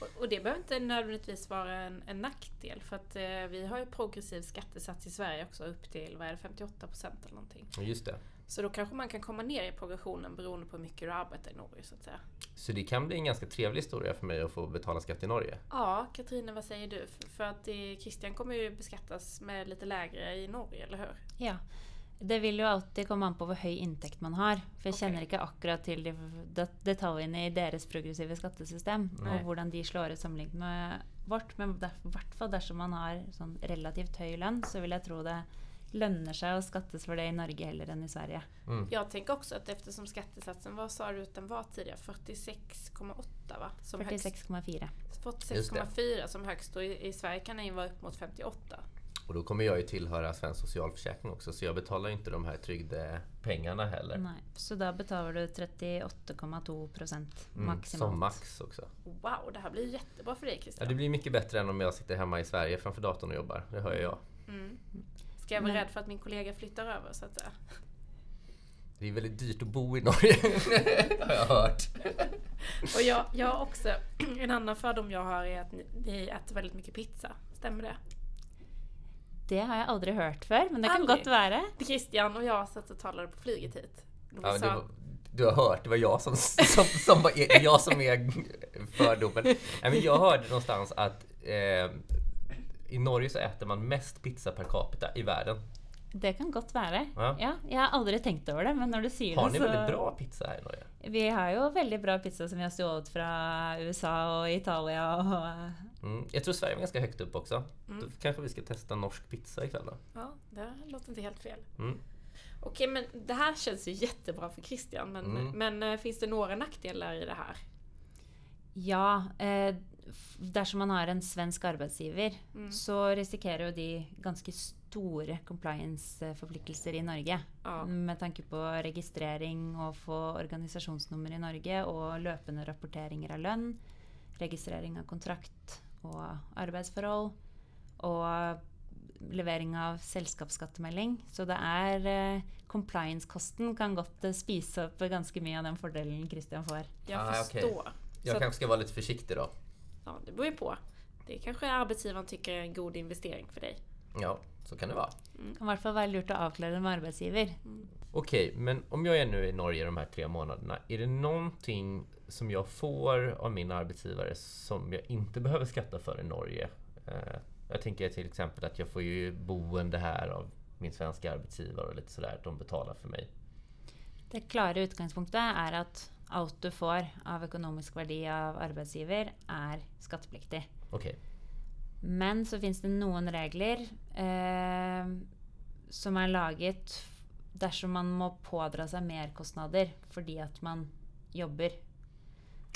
Och, 0.00 0.08
och 0.20 0.28
det 0.28 0.42
behöver 0.42 0.60
inte 0.60 0.78
nödvändigtvis 0.78 1.50
vara 1.50 1.74
en, 1.74 2.02
en 2.06 2.20
nackdel 2.20 2.82
för 2.82 2.96
att 2.96 3.16
eh, 3.16 3.46
vi 3.50 3.66
har 3.66 3.78
ju 3.78 3.86
progressiv 3.86 4.42
skattesats 4.42 5.06
i 5.06 5.10
Sverige 5.10 5.44
också 5.44 5.64
upp 5.64 5.92
till 5.92 6.16
vad 6.18 6.28
är 6.28 6.32
det, 6.32 6.38
58 6.38 6.86
procent 6.86 7.24
eller 7.24 7.34
någonting. 7.34 7.66
Just 7.80 8.04
det. 8.04 8.18
Så 8.48 8.62
då 8.62 8.68
kanske 8.68 8.94
man 8.94 9.08
kan 9.08 9.20
komma 9.20 9.42
ner 9.42 9.62
i 9.68 9.72
progressionen 9.72 10.36
beroende 10.36 10.66
på 10.66 10.76
hur 10.76 10.82
mycket 10.84 10.98
du 10.98 11.10
arbetar 11.10 11.50
i 11.50 11.54
Norge 11.54 11.82
så 11.82 11.94
att 11.94 12.04
säga. 12.04 12.20
Så 12.54 12.72
det 12.72 12.82
kan 12.82 13.06
bli 13.06 13.16
en 13.16 13.24
ganska 13.24 13.46
trevlig 13.46 13.82
historia 13.82 14.14
för 14.14 14.26
mig 14.26 14.40
att 14.40 14.52
få 14.52 14.66
betala 14.66 15.00
skatt 15.00 15.22
i 15.22 15.26
Norge. 15.26 15.58
Ja, 15.70 16.06
Katrine 16.12 16.52
vad 16.52 16.64
säger 16.64 16.88
du? 16.88 17.06
För, 17.06 17.28
för 17.28 17.44
att 17.44 17.64
det, 17.64 17.96
Christian 18.00 18.34
kommer 18.34 18.54
ju 18.54 18.70
beskattas 18.70 19.40
med 19.40 19.68
lite 19.68 19.86
lägre 19.86 20.36
i 20.36 20.48
Norge, 20.48 20.86
eller 20.86 20.98
hur? 20.98 21.44
Ja. 21.46 21.56
Det 22.18 22.38
vil 22.40 22.58
jo 22.58 22.66
alltid 22.66 23.08
komme 23.08 23.26
an 23.26 23.34
på 23.36 23.44
hvor 23.48 23.58
høy 23.60 23.76
inntekt 23.82 24.22
man 24.24 24.34
har. 24.38 24.62
For 24.80 24.88
jeg 24.88 25.00
kjenner 25.02 25.26
ikke 25.26 25.40
akkurat 25.42 25.82
til 25.84 26.02
de 26.02 26.14
det- 26.56 26.70
detaljene 26.84 27.46
i 27.46 27.50
deres 27.50 27.86
progressive 27.86 28.36
skattesystem. 28.36 29.10
Nei. 29.20 29.34
Og 29.36 29.44
hvordan 29.44 29.70
de 29.70 29.84
slår 29.84 30.12
ut 30.12 30.18
sammenlignet 30.18 30.54
med 30.54 31.02
vårt. 31.26 31.52
Men 31.58 31.76
i 31.76 32.08
hvert 32.08 32.34
fall 32.34 32.48
dersom 32.50 32.76
man 32.76 32.92
har 32.92 33.22
sånn 33.36 33.58
relativt 33.62 34.16
høy 34.16 34.36
lønn, 34.36 34.62
så 34.64 34.80
vil 34.80 34.90
jeg 34.96 35.04
tro 35.04 35.22
det 35.22 35.42
lønner 35.92 36.34
seg 36.34 36.56
å 36.58 36.62
skattes 36.64 37.04
for 37.06 37.16
det 37.16 37.28
i 37.30 37.34
Norge 37.36 37.68
heller 37.68 37.90
enn 37.92 38.02
i 38.04 38.08
Sverige. 38.08 38.42
Mm. 38.66 38.88
Jag 38.90 39.10
tänker 39.10 39.32
också 39.32 39.54
att 39.54 39.68
eftersom 39.68 40.06
skattesatsen, 40.06 40.76
vad 40.76 40.92
sa 40.92 41.12
du 41.12 41.22
att 41.22 41.34
den 41.34 41.46
var 41.46 41.64
tidigare? 41.74 41.98
46,8 41.98 43.58
va? 43.58 43.70
Som 43.82 44.00
högst. 44.00 44.26
46,4. 44.26 44.88
46,4 45.22 46.26
som 46.26 46.44
högst 46.44 46.76
och 46.76 46.84
i, 46.84 47.06
i 47.06 47.12
Sverige 47.12 47.40
kan 47.40 47.56
den 47.56 47.66
ju 47.66 47.72
vara 47.72 47.86
upp 47.86 48.02
mot 48.02 48.16
58. 48.16 48.78
Och 49.26 49.34
då 49.34 49.42
kommer 49.42 49.64
jag 49.64 49.76
ju 49.76 49.82
tillhöra 49.86 50.32
svensk 50.34 50.60
socialförsäkring 50.60 51.32
också 51.32 51.52
så 51.52 51.64
jag 51.64 51.74
betalar 51.74 52.08
ju 52.08 52.14
inte 52.16 52.30
de 52.30 52.44
här 52.44 52.56
trygdepengarna 52.56 53.86
heller. 53.86 54.18
Nei. 54.18 54.32
Så 54.54 54.74
da 54.74 54.92
betaler 54.92 55.32
du 55.32 55.46
38,2 55.46 56.88
prosent 56.88 57.48
Mm, 57.54 57.66
maksimalt. 57.66 58.10
som 58.10 58.18
max 58.18 58.60
också. 58.60 58.82
Wow, 59.04 59.52
det 59.52 59.58
här 59.58 59.70
blir 59.70 59.86
jättebra 59.86 60.34
för 60.34 60.46
dig 60.46 60.54
Ja, 60.56 60.62
Christian. 60.62 60.88
det 60.88 60.94
blir 60.94 61.08
mycket 61.08 61.32
bättre 61.32 61.60
än 61.60 61.68
om 61.68 61.80
jag 61.80 61.94
sitter 61.94 62.16
hemma 62.16 62.40
i 62.40 62.44
Sverige 62.44 62.78
framför 62.78 63.00
datorn 63.02 63.30
och 63.30 63.36
jobbar. 63.36 63.64
Det 63.70 63.80
hör 63.80 63.94
jag. 63.94 64.18
Mm. 64.48 64.78
Ska 65.38 65.54
jag 65.54 65.62
vara 65.62 65.72
Men- 65.72 65.82
rädd 65.82 65.90
för 65.92 66.00
att 66.00 66.06
min 66.06 66.18
kollega 66.18 66.54
flyttar 66.54 66.86
över 66.86 67.12
så 67.12 67.24
att 67.24 67.34
säga? 67.38 67.50
Det 68.98 69.08
är 69.08 69.12
väldigt 69.12 69.38
dyrt 69.38 69.62
att 69.62 69.68
bo 69.68 69.96
i 69.96 70.00
Norge. 70.00 70.36
har 71.26 71.34
jag 71.34 71.46
hört. 71.46 71.82
Och 72.96 73.02
jag, 73.02 73.24
jag 73.34 73.62
också, 73.62 73.88
en 74.38 74.50
annan 74.50 74.76
fördom 74.76 75.10
jag 75.10 75.24
har 75.24 75.44
är 75.44 75.60
att 75.60 75.72
ni, 75.72 75.86
ni 76.06 76.22
äter 76.28 76.54
väldigt 76.54 76.74
mycket 76.74 76.94
pizza. 76.94 77.32
Stämmer 77.54 77.82
det? 77.82 77.96
Det 79.48 79.60
har 79.60 79.76
jeg 79.76 79.86
aldri 79.88 80.12
hørt 80.12 80.44
før, 80.44 80.70
men 80.72 80.82
det 80.82 80.90
kan 80.90 81.00
Aldrig. 81.00 81.16
godt 81.16 81.26
være. 81.30 81.60
Christian 81.84 82.36
och 82.36 82.44
jag 82.44 82.68
satt 82.68 82.90
och 82.90 82.98
talade 82.98 83.28
på 83.28 83.40
flyget 83.40 83.74
hit. 83.76 84.04
Och 84.36 84.42
Ja, 84.42 84.58
sa 84.58 84.74
var, 84.74 84.84
du 85.32 85.44
har 85.44 85.52
hört, 85.52 85.84
det 85.84 85.88
var 85.90 85.96
jag 85.96 86.20
som, 86.20 86.36
som, 86.36 86.84
som 86.84 87.22
var, 87.22 87.32
jag 87.62 87.80
som 87.80 88.00
är 88.00 88.30
fördomen. 88.92 89.44
Nej, 89.82 89.90
men 89.90 90.00
jag 90.00 90.18
hörde 90.18 90.48
någonstans 90.48 90.92
att 90.92 91.24
eh, 91.42 91.90
i 92.88 92.98
Norge 92.98 93.28
så 93.30 93.38
äter 93.38 93.66
man 93.66 93.88
mest 93.88 94.22
pizza 94.22 94.50
per 94.52 94.64
capita 94.64 95.06
i 95.14 95.22
världen. 95.22 95.56
Det 96.12 96.32
kan 96.32 96.50
godt 96.50 96.74
være. 96.74 97.06
Ja. 97.16 97.36
Ja, 97.40 97.52
jeg 97.68 97.80
har 97.80 97.88
aldri 97.92 98.18
tenkt 98.18 98.48
over 98.48 98.64
det, 98.64 98.74
men 98.74 98.90
når 98.90 99.02
du 99.02 99.08
Har 99.36 99.46
det, 99.46 99.52
ni 99.52 99.58
så 99.58 99.64
väldigt 99.64 99.94
bra 99.94 100.10
pizza 100.18 100.46
här 100.46 100.58
i 100.58 100.62
Norge? 100.62 100.84
Vi 101.00 101.28
har 101.28 101.50
jo 101.50 101.70
veldig 101.70 102.00
bra 102.02 102.18
pizza 102.18 102.48
som 102.48 102.58
vi 102.58 102.64
har 102.64 102.70
stjålet 102.70 103.08
fra 103.08 103.28
USA 103.80 104.40
og 104.40 104.50
Italia 104.50 105.16
og 105.16 105.26
Mm. 106.02 106.24
Jag 106.32 106.44
tror 106.44 106.54
Sverige 106.54 106.74
var 106.74 106.80
ganska 106.80 107.00
högt 107.00 107.20
upp 107.20 107.34
också. 107.36 107.64
Mm. 107.88 108.00
Då 108.00 108.06
kanske 108.20 108.42
vi 108.42 108.48
ska 108.48 108.62
testa 108.62 108.94
norsk 108.94 109.28
pizza 109.28 109.64
ikväll 109.64 109.82
då. 109.86 109.96
Ja, 110.14 110.32
det 110.50 110.72
låter 110.86 111.08
inte 111.08 111.20
helt 111.22 111.38
fel. 111.40 111.58
Mm. 111.78 111.98
Okej, 112.62 112.86
men 112.88 113.04
det 113.26 113.34
här 113.34 113.54
känns 113.54 113.88
ju 113.88 113.92
jättebra 113.92 114.48
för 114.50 114.62
Christian. 114.62 115.12
Men, 115.12 115.24
Mm. 115.26 115.50
men 115.58 115.82
eh, 115.82 115.98
finns 116.00 116.18
det 116.18 116.26
några 116.26 116.56
nackdelar 116.56 117.14
i 117.14 117.24
det 117.24 117.34
här? 117.34 117.56
Ja, 118.74 119.24
eh, 119.38 119.74
dersom 120.38 120.78
man 120.78 120.90
har 120.90 121.06
en 121.06 121.22
svensk 121.22 121.64
arbeidsgiver, 121.64 122.34
Mm. 122.54 122.72
så 122.72 123.08
risikerer 123.08 123.66
jo 123.66 123.72
de 123.74 124.06
ganske 124.20 124.52
store 124.52 125.38
compliance-forpliktelser 125.44 126.92
i 126.92 127.02
Norge. 127.02 127.40
Ja. 127.64 127.84
Med 127.86 128.18
tanke 128.18 128.42
på 128.42 128.56
registrering 128.82 129.76
og 129.76 129.96
få 129.96 130.14
organisasjonsnummer 130.32 131.30
i 131.32 131.38
Norge 131.38 131.84
og 131.84 132.20
løpende 132.20 132.64
rapporteringer 132.64 133.32
av 133.32 133.38
lønn, 133.38 133.78
registrering 134.38 134.98
av 134.98 135.04
kontrakt 135.04 135.80
og 136.06 136.38
arbeidsforhold 136.56 137.30
og 138.06 138.58
levering 139.32 139.74
av 139.76 139.96
selskapsskattemelding. 140.04 141.16
Så 141.32 141.44
det 141.48 141.56
er 141.56 142.06
eh, 142.10 142.42
Compliance-kosten 142.68 143.76
kan 143.78 143.94
godt 143.96 144.24
eh, 144.28 144.34
spise 144.36 144.86
opp 144.88 144.98
ganske 145.10 145.40
mye 145.40 145.58
av 145.58 145.64
den 145.64 145.76
fordelen 145.80 146.28
Christian 146.30 146.64
får. 146.68 146.84
Jag 147.06 147.20
Ah, 147.20 147.32
förstår. 147.44 147.92
Jag 148.22 148.32
Så 148.32 148.36
att, 148.36 148.42
kanske 148.42 148.56
ska 148.56 148.66
vara 148.66 148.78
lite 148.78 148.92
försiktig 148.92 149.36
då. 149.36 149.50
ja, 150.04 150.18
det 150.24 150.32
beror 150.32 150.46
ju 150.46 150.52
på. 150.56 150.76
Det 151.26 151.38
kanske 151.38 151.70
arbetsgivaren 151.70 152.26
tycker 152.26 152.52
är 152.52 152.60
en 152.60 152.74
god 152.74 152.96
investering 152.96 153.46
för 153.52 153.60
dig. 153.60 153.76
Ja, 154.20 154.38
så 154.64 154.76
kan 154.76 154.88
det 154.88 154.94
vara. 154.94 155.10
Kan 155.58 155.66
i 155.66 155.70
hvert 155.70 155.82
fall 155.82 155.94
være 155.94 156.10
lurt 156.12 156.30
å 156.30 156.34
avklare 156.46 156.80
med 156.80 156.92
arbeidsgiver. 156.98 157.50
Okej, 158.12 158.52
men 158.56 158.82
om 158.90 159.06
jag 159.06 159.18
är 159.18 159.26
nu 159.26 159.46
i 159.46 159.52
Norge 159.52 159.84
de 159.84 159.96
här 159.96 160.06
tre 160.06 160.28
månaderna, 160.28 160.78
är 160.88 160.98
det 160.98 161.06
någonting 161.06 162.06
som 162.28 162.50
jag 162.50 162.68
får 162.68 163.28
av 163.38 163.52
min 163.52 163.72
arbetsgivare 163.72 164.34
som 164.34 164.92
jag 164.92 165.02
inte 165.06 165.40
behöver 165.40 165.64
skatta 165.64 165.98
för 165.98 166.20
i 166.20 166.24
Norge? 166.24 166.68
Eh, 167.06 167.38
jag 167.68 167.82
tänker 167.82 168.08
till 168.08 168.26
exempel 168.26 168.64
att 168.64 168.78
jag 168.78 168.88
får 168.88 169.02
ju 169.02 169.32
boende 169.32 169.98
här 169.98 170.28
av 170.28 170.50
min 170.78 170.92
svenska 170.92 171.32
arbetsgivare 171.32 171.86
och 171.86 171.94
lite 171.94 172.12
sådär, 172.12 172.34
att 172.34 172.44
de 172.44 172.58
betalar 172.58 172.94
för 172.94 173.08
mig. 173.08 173.28
Det 174.30 174.40
klare 174.40 174.82
utgangspunktet 174.82 175.40
er 175.40 175.72
at 175.72 176.10
alt 176.28 176.62
du 176.62 176.70
får 176.70 177.06
av 177.24 177.44
økonomisk 177.44 177.96
verdi 177.96 178.24
av 178.28 178.58
arbeidsgiver, 178.58 179.32
er 179.48 179.82
skattepliktig. 180.00 180.68
Okej, 180.90 181.18
Men 182.02 182.44
så 182.46 182.58
fins 182.60 182.80
det 182.80 182.90
noen 182.92 183.30
regler 183.32 183.86
eh, 184.14 185.08
som 185.90 186.18
er 186.20 186.30
laget 186.30 186.92
dersom 187.56 187.94
man 187.96 188.10
må 188.18 188.30
pådra 188.44 188.86
seg 188.90 189.06
merkostnader 189.06 189.94
fordi 190.12 190.38
at 190.44 190.60
man 190.62 190.86
jobber. 191.34 191.72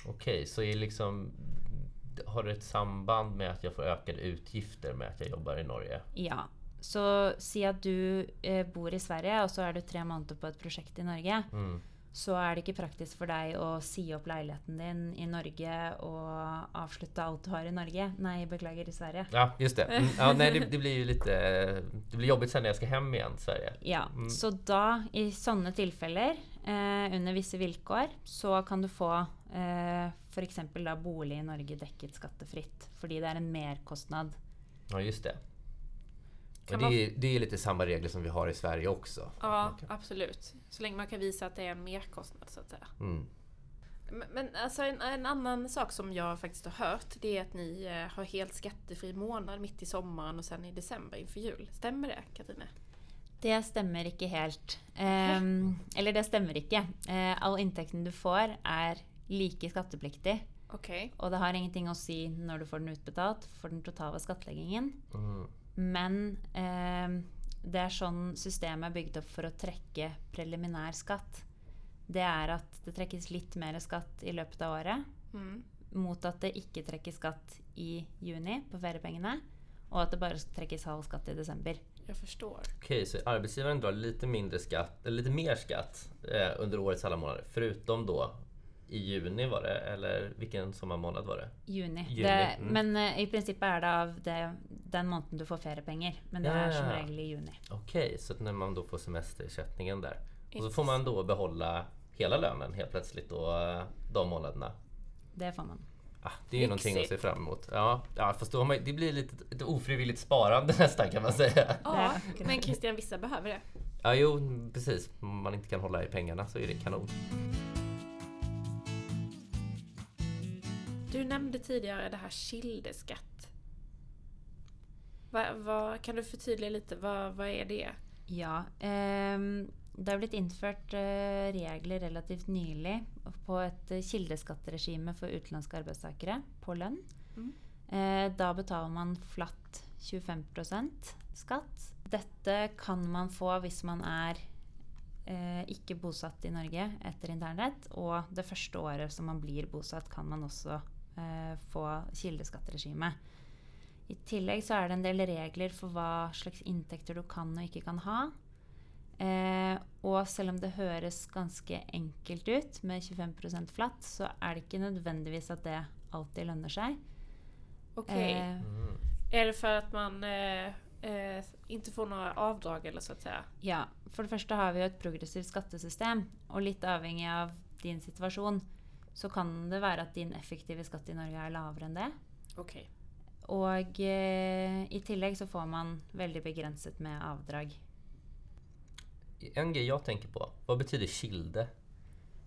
Okej, 0.04 0.46
så 0.46 0.62
är 0.62 0.76
liksom... 0.76 1.32
Har 2.26 2.42
det 2.42 2.52
ett 2.52 2.62
samband 2.62 3.36
med 3.36 3.50
att 3.50 3.64
jag 3.64 3.74
får 3.74 3.82
ökade 3.82 4.20
utgifter 4.20 4.92
med 4.94 5.08
att 5.08 5.20
jag 5.20 5.28
jobbar 5.28 5.56
i 5.56 5.62
Norge? 5.62 6.00
Ja. 6.14 6.48
Så 6.80 7.32
si 7.38 7.64
at 7.64 7.82
du 7.82 8.26
eh, 8.42 8.66
bor 8.66 8.94
i 8.94 8.98
Sverige, 8.98 9.42
og 9.44 9.50
så 9.50 9.62
er 9.62 9.72
du 9.76 9.80
tre 9.84 10.04
måneder 10.04 10.36
på 10.40 10.48
et 10.48 10.58
prosjekt 10.58 10.98
i 10.98 11.04
Norge. 11.04 11.42
Mm. 11.52 11.80
Så 12.12 12.34
er 12.34 12.56
det 12.56 12.64
ikke 12.64 12.80
praktisk 12.80 13.20
for 13.20 13.30
deg 13.30 13.52
å 13.60 13.76
si 13.84 14.02
opp 14.16 14.24
leiligheten 14.26 14.80
din 14.80 15.02
i 15.14 15.28
Norge 15.30 15.74
og 16.02 16.74
avslutte 16.74 17.22
alt 17.22 17.44
du 17.46 17.52
har 17.52 17.68
i 17.68 17.74
Norge. 17.74 18.08
Nei, 18.18 18.46
beklager, 18.50 18.88
i 18.88 18.94
Sverige. 18.94 19.26
Ja, 19.30 19.50
just 19.62 19.78
det. 19.78 19.86
Mm. 19.86 20.08
Ja, 20.18 20.32
nej, 20.32 20.50
det, 20.50 20.64
det 20.72 20.78
blir 20.78 20.96
ju 20.98 21.04
lite... 21.04 21.36
Det 22.10 22.16
blir 22.16 22.28
jobbigt 22.28 22.50
sen 22.50 22.62
när 22.62 22.68
jag 22.68 22.76
ska 22.76 22.86
hem 22.86 23.14
igen 23.14 23.38
Sverige. 23.38 23.72
Ja, 23.80 24.08
Mm. 24.10 24.30
Så 24.30 24.50
da, 24.50 25.04
i 25.12 25.30
sånne 25.30 25.70
tilfeller, 25.72 26.34
eh, 26.64 27.14
under 27.14 27.32
visse 27.32 27.58
vilkår, 27.58 28.08
så 28.24 28.62
kan 28.62 28.82
du 28.82 28.88
få 28.88 29.26
eh, 29.54 30.10
f.eks. 30.30 30.58
da 30.72 30.96
bolig 30.96 31.38
i 31.38 31.42
Norge 31.42 31.76
dekket 31.76 32.14
skattefritt. 32.14 32.90
Fordi 33.00 33.20
det 33.20 33.28
er 33.28 33.40
en 33.40 33.52
merkostnad. 33.52 34.36
Ja, 34.90 35.00
just 35.00 35.22
det. 35.22 35.36
Kan 36.66 36.80
Men 36.80 36.90
det, 36.90 37.04
är, 37.04 37.12
det 37.16 37.36
är 37.36 37.40
lite 37.40 37.58
samma 37.58 37.86
regler 37.86 38.08
som 38.08 38.22
vi 38.22 38.28
har 38.28 38.48
i 38.48 38.54
Sverige 38.54 38.88
också. 38.88 39.30
Ja, 39.40 39.70
Okej. 39.74 39.88
absolut. 39.90 40.54
Så 40.70 40.82
länge 40.82 40.96
man 40.96 41.06
kan 41.06 41.20
visa 41.20 41.46
att 41.46 41.56
det 41.56 41.66
är 41.66 41.70
en 41.70 41.84
merkostnad 41.84 42.50
så 42.50 42.60
att 42.60 42.70
säga. 42.70 42.86
Mm. 43.00 43.26
Men, 44.32 44.56
alltså 44.56 44.82
en, 44.82 45.00
en 45.00 45.26
annan 45.26 45.68
sak 45.68 45.92
som 45.92 46.12
jag 46.12 46.40
faktiskt 46.40 46.66
har 46.66 46.86
hört 46.86 47.14
det 47.20 47.38
är 47.38 47.42
att 47.42 47.54
ni 47.54 47.84
eh, 47.84 48.16
har 48.16 48.24
helt 48.24 48.54
skattefri 48.54 49.12
månad 49.12 49.60
mitt 49.60 49.82
i 49.82 49.86
sommaren 49.86 50.38
och 50.38 50.44
sen 50.44 50.64
i 50.64 50.72
december 50.72 51.18
inför 51.18 51.40
jul. 51.40 51.70
Stämmer 51.72 52.08
det 52.08 52.22
Katrine? 52.34 52.68
Det 53.40 53.62
stemmer 53.62 54.04
ikke 54.04 54.26
helt. 54.26 54.78
Ehm, 54.96 55.78
eller 55.96 56.12
det 56.12 56.24
stemmer 56.24 56.56
ikke. 56.56 56.82
Eh, 57.08 57.42
all 57.42 57.56
inntekten 57.58 58.04
du 58.04 58.12
får, 58.12 58.56
er 58.64 59.00
like 59.30 59.70
skattepliktig. 59.70 60.36
Okej. 60.74 61.10
Og 61.18 61.30
det 61.32 61.40
har 61.42 61.54
ingenting 61.58 61.88
å 61.90 61.96
si 61.98 62.28
når 62.30 62.62
du 62.62 62.68
får 62.70 62.82
den 62.84 62.94
utbetalt 62.94 63.46
for 63.58 63.72
den 63.72 63.82
totale 63.86 64.20
skattleggingen. 64.22 64.92
Mm. 65.14 65.46
Men 65.80 66.16
ehm, 66.54 67.16
det 67.62 67.80
er 67.82 67.94
sånn 67.94 68.36
systemet 68.38 68.90
er 68.90 68.94
bygd 68.94 69.18
opp 69.20 69.30
for 69.34 69.48
å 69.48 69.54
trekke 69.58 70.10
preliminær 70.34 70.94
skatt. 70.96 71.42
Det 72.10 72.22
er 72.26 72.54
at 72.56 72.80
det 72.84 72.94
trekkes 72.96 73.30
litt 73.30 73.54
mer 73.60 73.78
skatt 73.82 74.22
i 74.26 74.32
løpet 74.34 74.62
av 74.66 74.78
året, 74.80 75.04
Mm. 75.32 75.62
mot 75.94 76.24
at 76.24 76.40
det 76.42 76.56
ikke 76.58 76.82
trekkes 76.86 77.14
skatt 77.20 77.52
i 77.78 78.04
juni 78.18 78.64
på 78.70 78.78
feriepengene, 78.82 79.36
og 79.92 80.00
at 80.02 80.10
det 80.10 80.18
bare 80.18 80.38
trekkes 80.56 80.84
halv 80.84 81.04
skatt 81.06 81.28
i 81.28 81.34
desember. 81.34 81.76
Jag 82.06 82.16
förstår. 82.16 82.62
Okej, 82.76 83.06
så 83.06 83.18
arbetsgivaren 83.26 83.80
drar 83.80 83.92
lite 83.92 84.26
mindre 84.26 84.58
skatt, 84.58 85.06
eller 85.06 85.22
lite 85.22 85.30
mer 85.30 85.54
skatt 85.54 86.08
eh, 86.28 86.50
under 86.58 86.78
årets 86.78 87.04
alla 87.04 87.16
månader. 87.16 87.44
Förutom 87.48 88.06
då 88.06 88.30
i 88.90 88.98
juni 88.98 89.46
var 89.46 89.62
det, 89.62 89.78
eller 89.80 90.32
vilken 90.36 90.72
sommarmånad 90.72 91.24
var 91.26 91.36
det? 91.36 91.48
Juni. 91.72 92.06
Juni, 92.08 92.22
Det, 92.22 92.30
mm. 92.58 92.68
Men 92.72 92.96
eh, 92.96 93.20
i 93.20 93.26
prinsippet 93.26 93.62
er 93.62 93.80
det 93.80 93.92
av 94.02 94.20
det, 94.24 94.52
den 94.68 95.06
måneden 95.06 95.38
du 95.38 95.46
får 95.46 95.56
feriepenger. 95.56 96.20
Men 96.30 96.42
det 96.42 96.48
Ja, 96.48 96.54
er 96.54 96.72
som 96.72 96.86
regel 96.88 97.18
i 97.18 97.22
juni. 97.22 97.52
Okej, 97.70 98.16
så 98.18 98.32
att 98.32 98.40
när 98.40 98.52
man 98.52 98.74
då 98.74 98.84
får 98.84 98.98
semesterersättningen 98.98 100.00
där. 100.00 100.16
Och 100.56 100.62
så 100.62 100.70
får 100.70 100.84
man 100.84 101.04
då 101.04 101.22
behålla 101.24 101.86
hela 102.10 102.36
lönen 102.36 102.72
helt 102.72 102.90
plötsligt 102.90 103.28
då 103.28 103.52
eh, 103.60 103.82
de 104.12 104.28
månaderna. 104.28 104.72
Det 105.34 105.52
får 105.52 105.62
man. 105.62 105.78
Ah, 106.22 106.30
det 106.50 106.56
är 106.56 106.60
ju 106.60 106.66
någonting 106.66 106.90
att 106.92 106.94
se 106.96 107.00
Lyxigt. 107.00 107.20
fram 107.22 107.38
emot. 107.38 107.68
Ja, 107.72 108.02
ja 108.16 108.34
fast 108.38 108.52
då 108.52 108.64
man, 108.64 108.76
det 108.84 108.92
blir 108.92 109.12
lite 109.12 109.34
ett 109.54 109.62
ofrivilligt 109.62 110.18
sparande 110.20 110.74
nästan 110.78 111.10
kan 111.10 111.22
man 111.22 111.32
säga. 111.32 111.76
Ja, 111.84 112.12
men 112.44 112.62
Christian, 112.62 112.96
vissa 112.96 113.18
behöver 113.18 113.48
det. 113.48 113.60
Ja, 114.02 114.14
jo, 114.14 114.40
precis. 114.74 115.10
Om 115.20 115.42
man 115.42 115.54
inte 115.54 115.68
kan 115.68 115.80
hålla 115.80 116.04
i 116.04 116.06
pengarna 116.06 116.46
så 116.46 116.58
är 116.58 116.66
det 116.66 116.74
kanon. 116.74 117.08
Du 121.12 121.24
nämnde 121.24 121.58
tidigare 121.58 122.08
det 122.08 122.16
här 122.16 122.30
kildeskatt. 122.30 123.48
Va, 125.30 125.44
vad- 125.56 126.02
kan 126.02 126.16
du 126.16 126.24
förtydliga 126.24 126.70
lite? 126.70 126.96
Vad, 126.96 127.34
vad 127.34 127.48
är 127.48 127.64
det? 127.64 127.88
Ja. 128.26 128.64
ehm, 128.80 129.70
det 129.92 130.10
har 130.12 130.18
blitt 130.18 130.32
innført 130.32 130.94
eh, 130.94 131.52
regler 131.52 132.00
relativt 132.00 132.46
nylig 132.46 133.04
på 133.46 133.58
et 133.58 133.90
eh, 133.90 134.02
kildeskatteregime 134.02 135.14
for 135.14 135.28
utenlandske 135.28 135.76
arbeidstakere 135.80 136.42
på 136.60 136.74
lønn. 136.74 136.96
Mm. 137.36 137.52
Eh, 137.88 138.32
da 138.36 138.52
betaler 138.54 138.88
man 138.88 139.16
flatt 139.16 139.82
25% 140.00 141.10
skatt. 141.34 141.90
Dette 142.10 142.68
kan 142.78 143.02
man 143.12 143.28
få 143.30 143.58
hvis 143.60 143.82
man 143.84 144.00
er 144.06 144.38
eh, 145.26 145.62
ikke 145.68 145.94
bosatt 146.00 146.44
i 146.48 146.54
Norge 146.54 146.86
etter 147.04 147.34
internrett. 147.34 147.90
Og 147.98 148.30
det 148.30 148.46
første 148.46 148.78
året 148.78 149.12
som 149.12 149.26
man 149.26 149.40
blir 149.42 149.66
bosatt, 149.70 150.08
kan 150.10 150.26
man 150.30 150.46
også 150.46 150.80
eh, 151.20 151.56
få 151.72 151.84
kildeskatteregime. 152.16 153.12
I 154.10 154.16
tillegg 154.26 154.64
så 154.66 154.80
er 154.80 154.88
det 154.90 154.96
en 154.98 155.04
del 155.04 155.22
regler 155.28 155.74
for 155.74 155.92
hva 155.94 156.30
slags 156.34 156.64
inntekter 156.66 157.14
du 157.20 157.22
kan 157.30 157.52
og 157.54 157.66
ikke 157.68 157.84
kan 157.86 158.00
ha. 158.06 158.20
Eh, 159.20 159.76
og 160.08 160.24
selv 160.32 160.54
om 160.54 160.58
det 160.58 160.72
høres 160.78 161.26
ganske 161.30 161.82
enkelt 161.94 162.48
ut 162.48 162.80
med 162.88 163.04
25% 163.04 163.74
flatt, 163.76 164.00
så 164.02 164.30
er 164.40 164.56
det 164.56 164.64
ikke 164.64 164.80
nødvendigvis 164.82 165.50
at 165.52 165.62
det 165.66 165.78
alltid 166.16 166.48
lønner 166.48 166.72
seg. 166.72 166.96
Okej. 167.94 168.32
Eh, 168.32 168.60
Mm. 168.62 168.98
Är 169.32 169.46
det 169.46 169.52
för 169.52 169.74
att 169.74 169.92
man 169.92 170.24
eh, 170.24 170.66
eh, 171.02 171.44
inte 171.68 171.90
får 171.92 172.06
några 172.06 172.32
avdrag 172.32 172.86
eller 172.86 173.00
så 173.00 173.12
att 173.12 173.20
säga? 173.20 173.44
ja, 173.60 173.84
for 174.06 174.22
det 174.22 174.28
første 174.28 174.54
har 174.54 174.72
vi 174.72 174.80
jo 174.80 174.86
et 174.86 174.98
progressivt 174.98 175.46
skattesystem, 175.46 176.24
og 176.48 176.62
litt 176.62 176.84
avhengig 176.84 177.28
av 177.30 177.52
din 177.82 178.00
situasjon, 178.00 178.60
så 179.14 179.28
kan 179.28 179.70
det 179.70 179.80
være 179.82 180.02
at 180.06 180.14
din 180.14 180.32
effektive 180.38 180.84
skatt 180.84 181.08
i 181.08 181.14
Norge 181.16 181.36
er 181.46 181.50
lavere 181.54 181.88
enn 181.88 181.94
det. 181.98 182.08
Okej. 182.56 182.86
Og 183.50 184.00
eh, 184.00 184.82
i 184.94 185.00
tillegg 185.06 185.36
så 185.36 185.46
får 185.50 185.66
man 185.66 185.96
veldig 186.12 186.42
begrenset 186.44 187.00
med 187.02 187.22
avdrag. 187.26 187.72
En 189.54 189.72
grej 189.72 189.86
jag 189.86 190.04
tänker 190.04 190.28
på, 190.28 190.50
vad 190.66 190.78
betyder 190.78 191.06
kilde? 191.06 191.68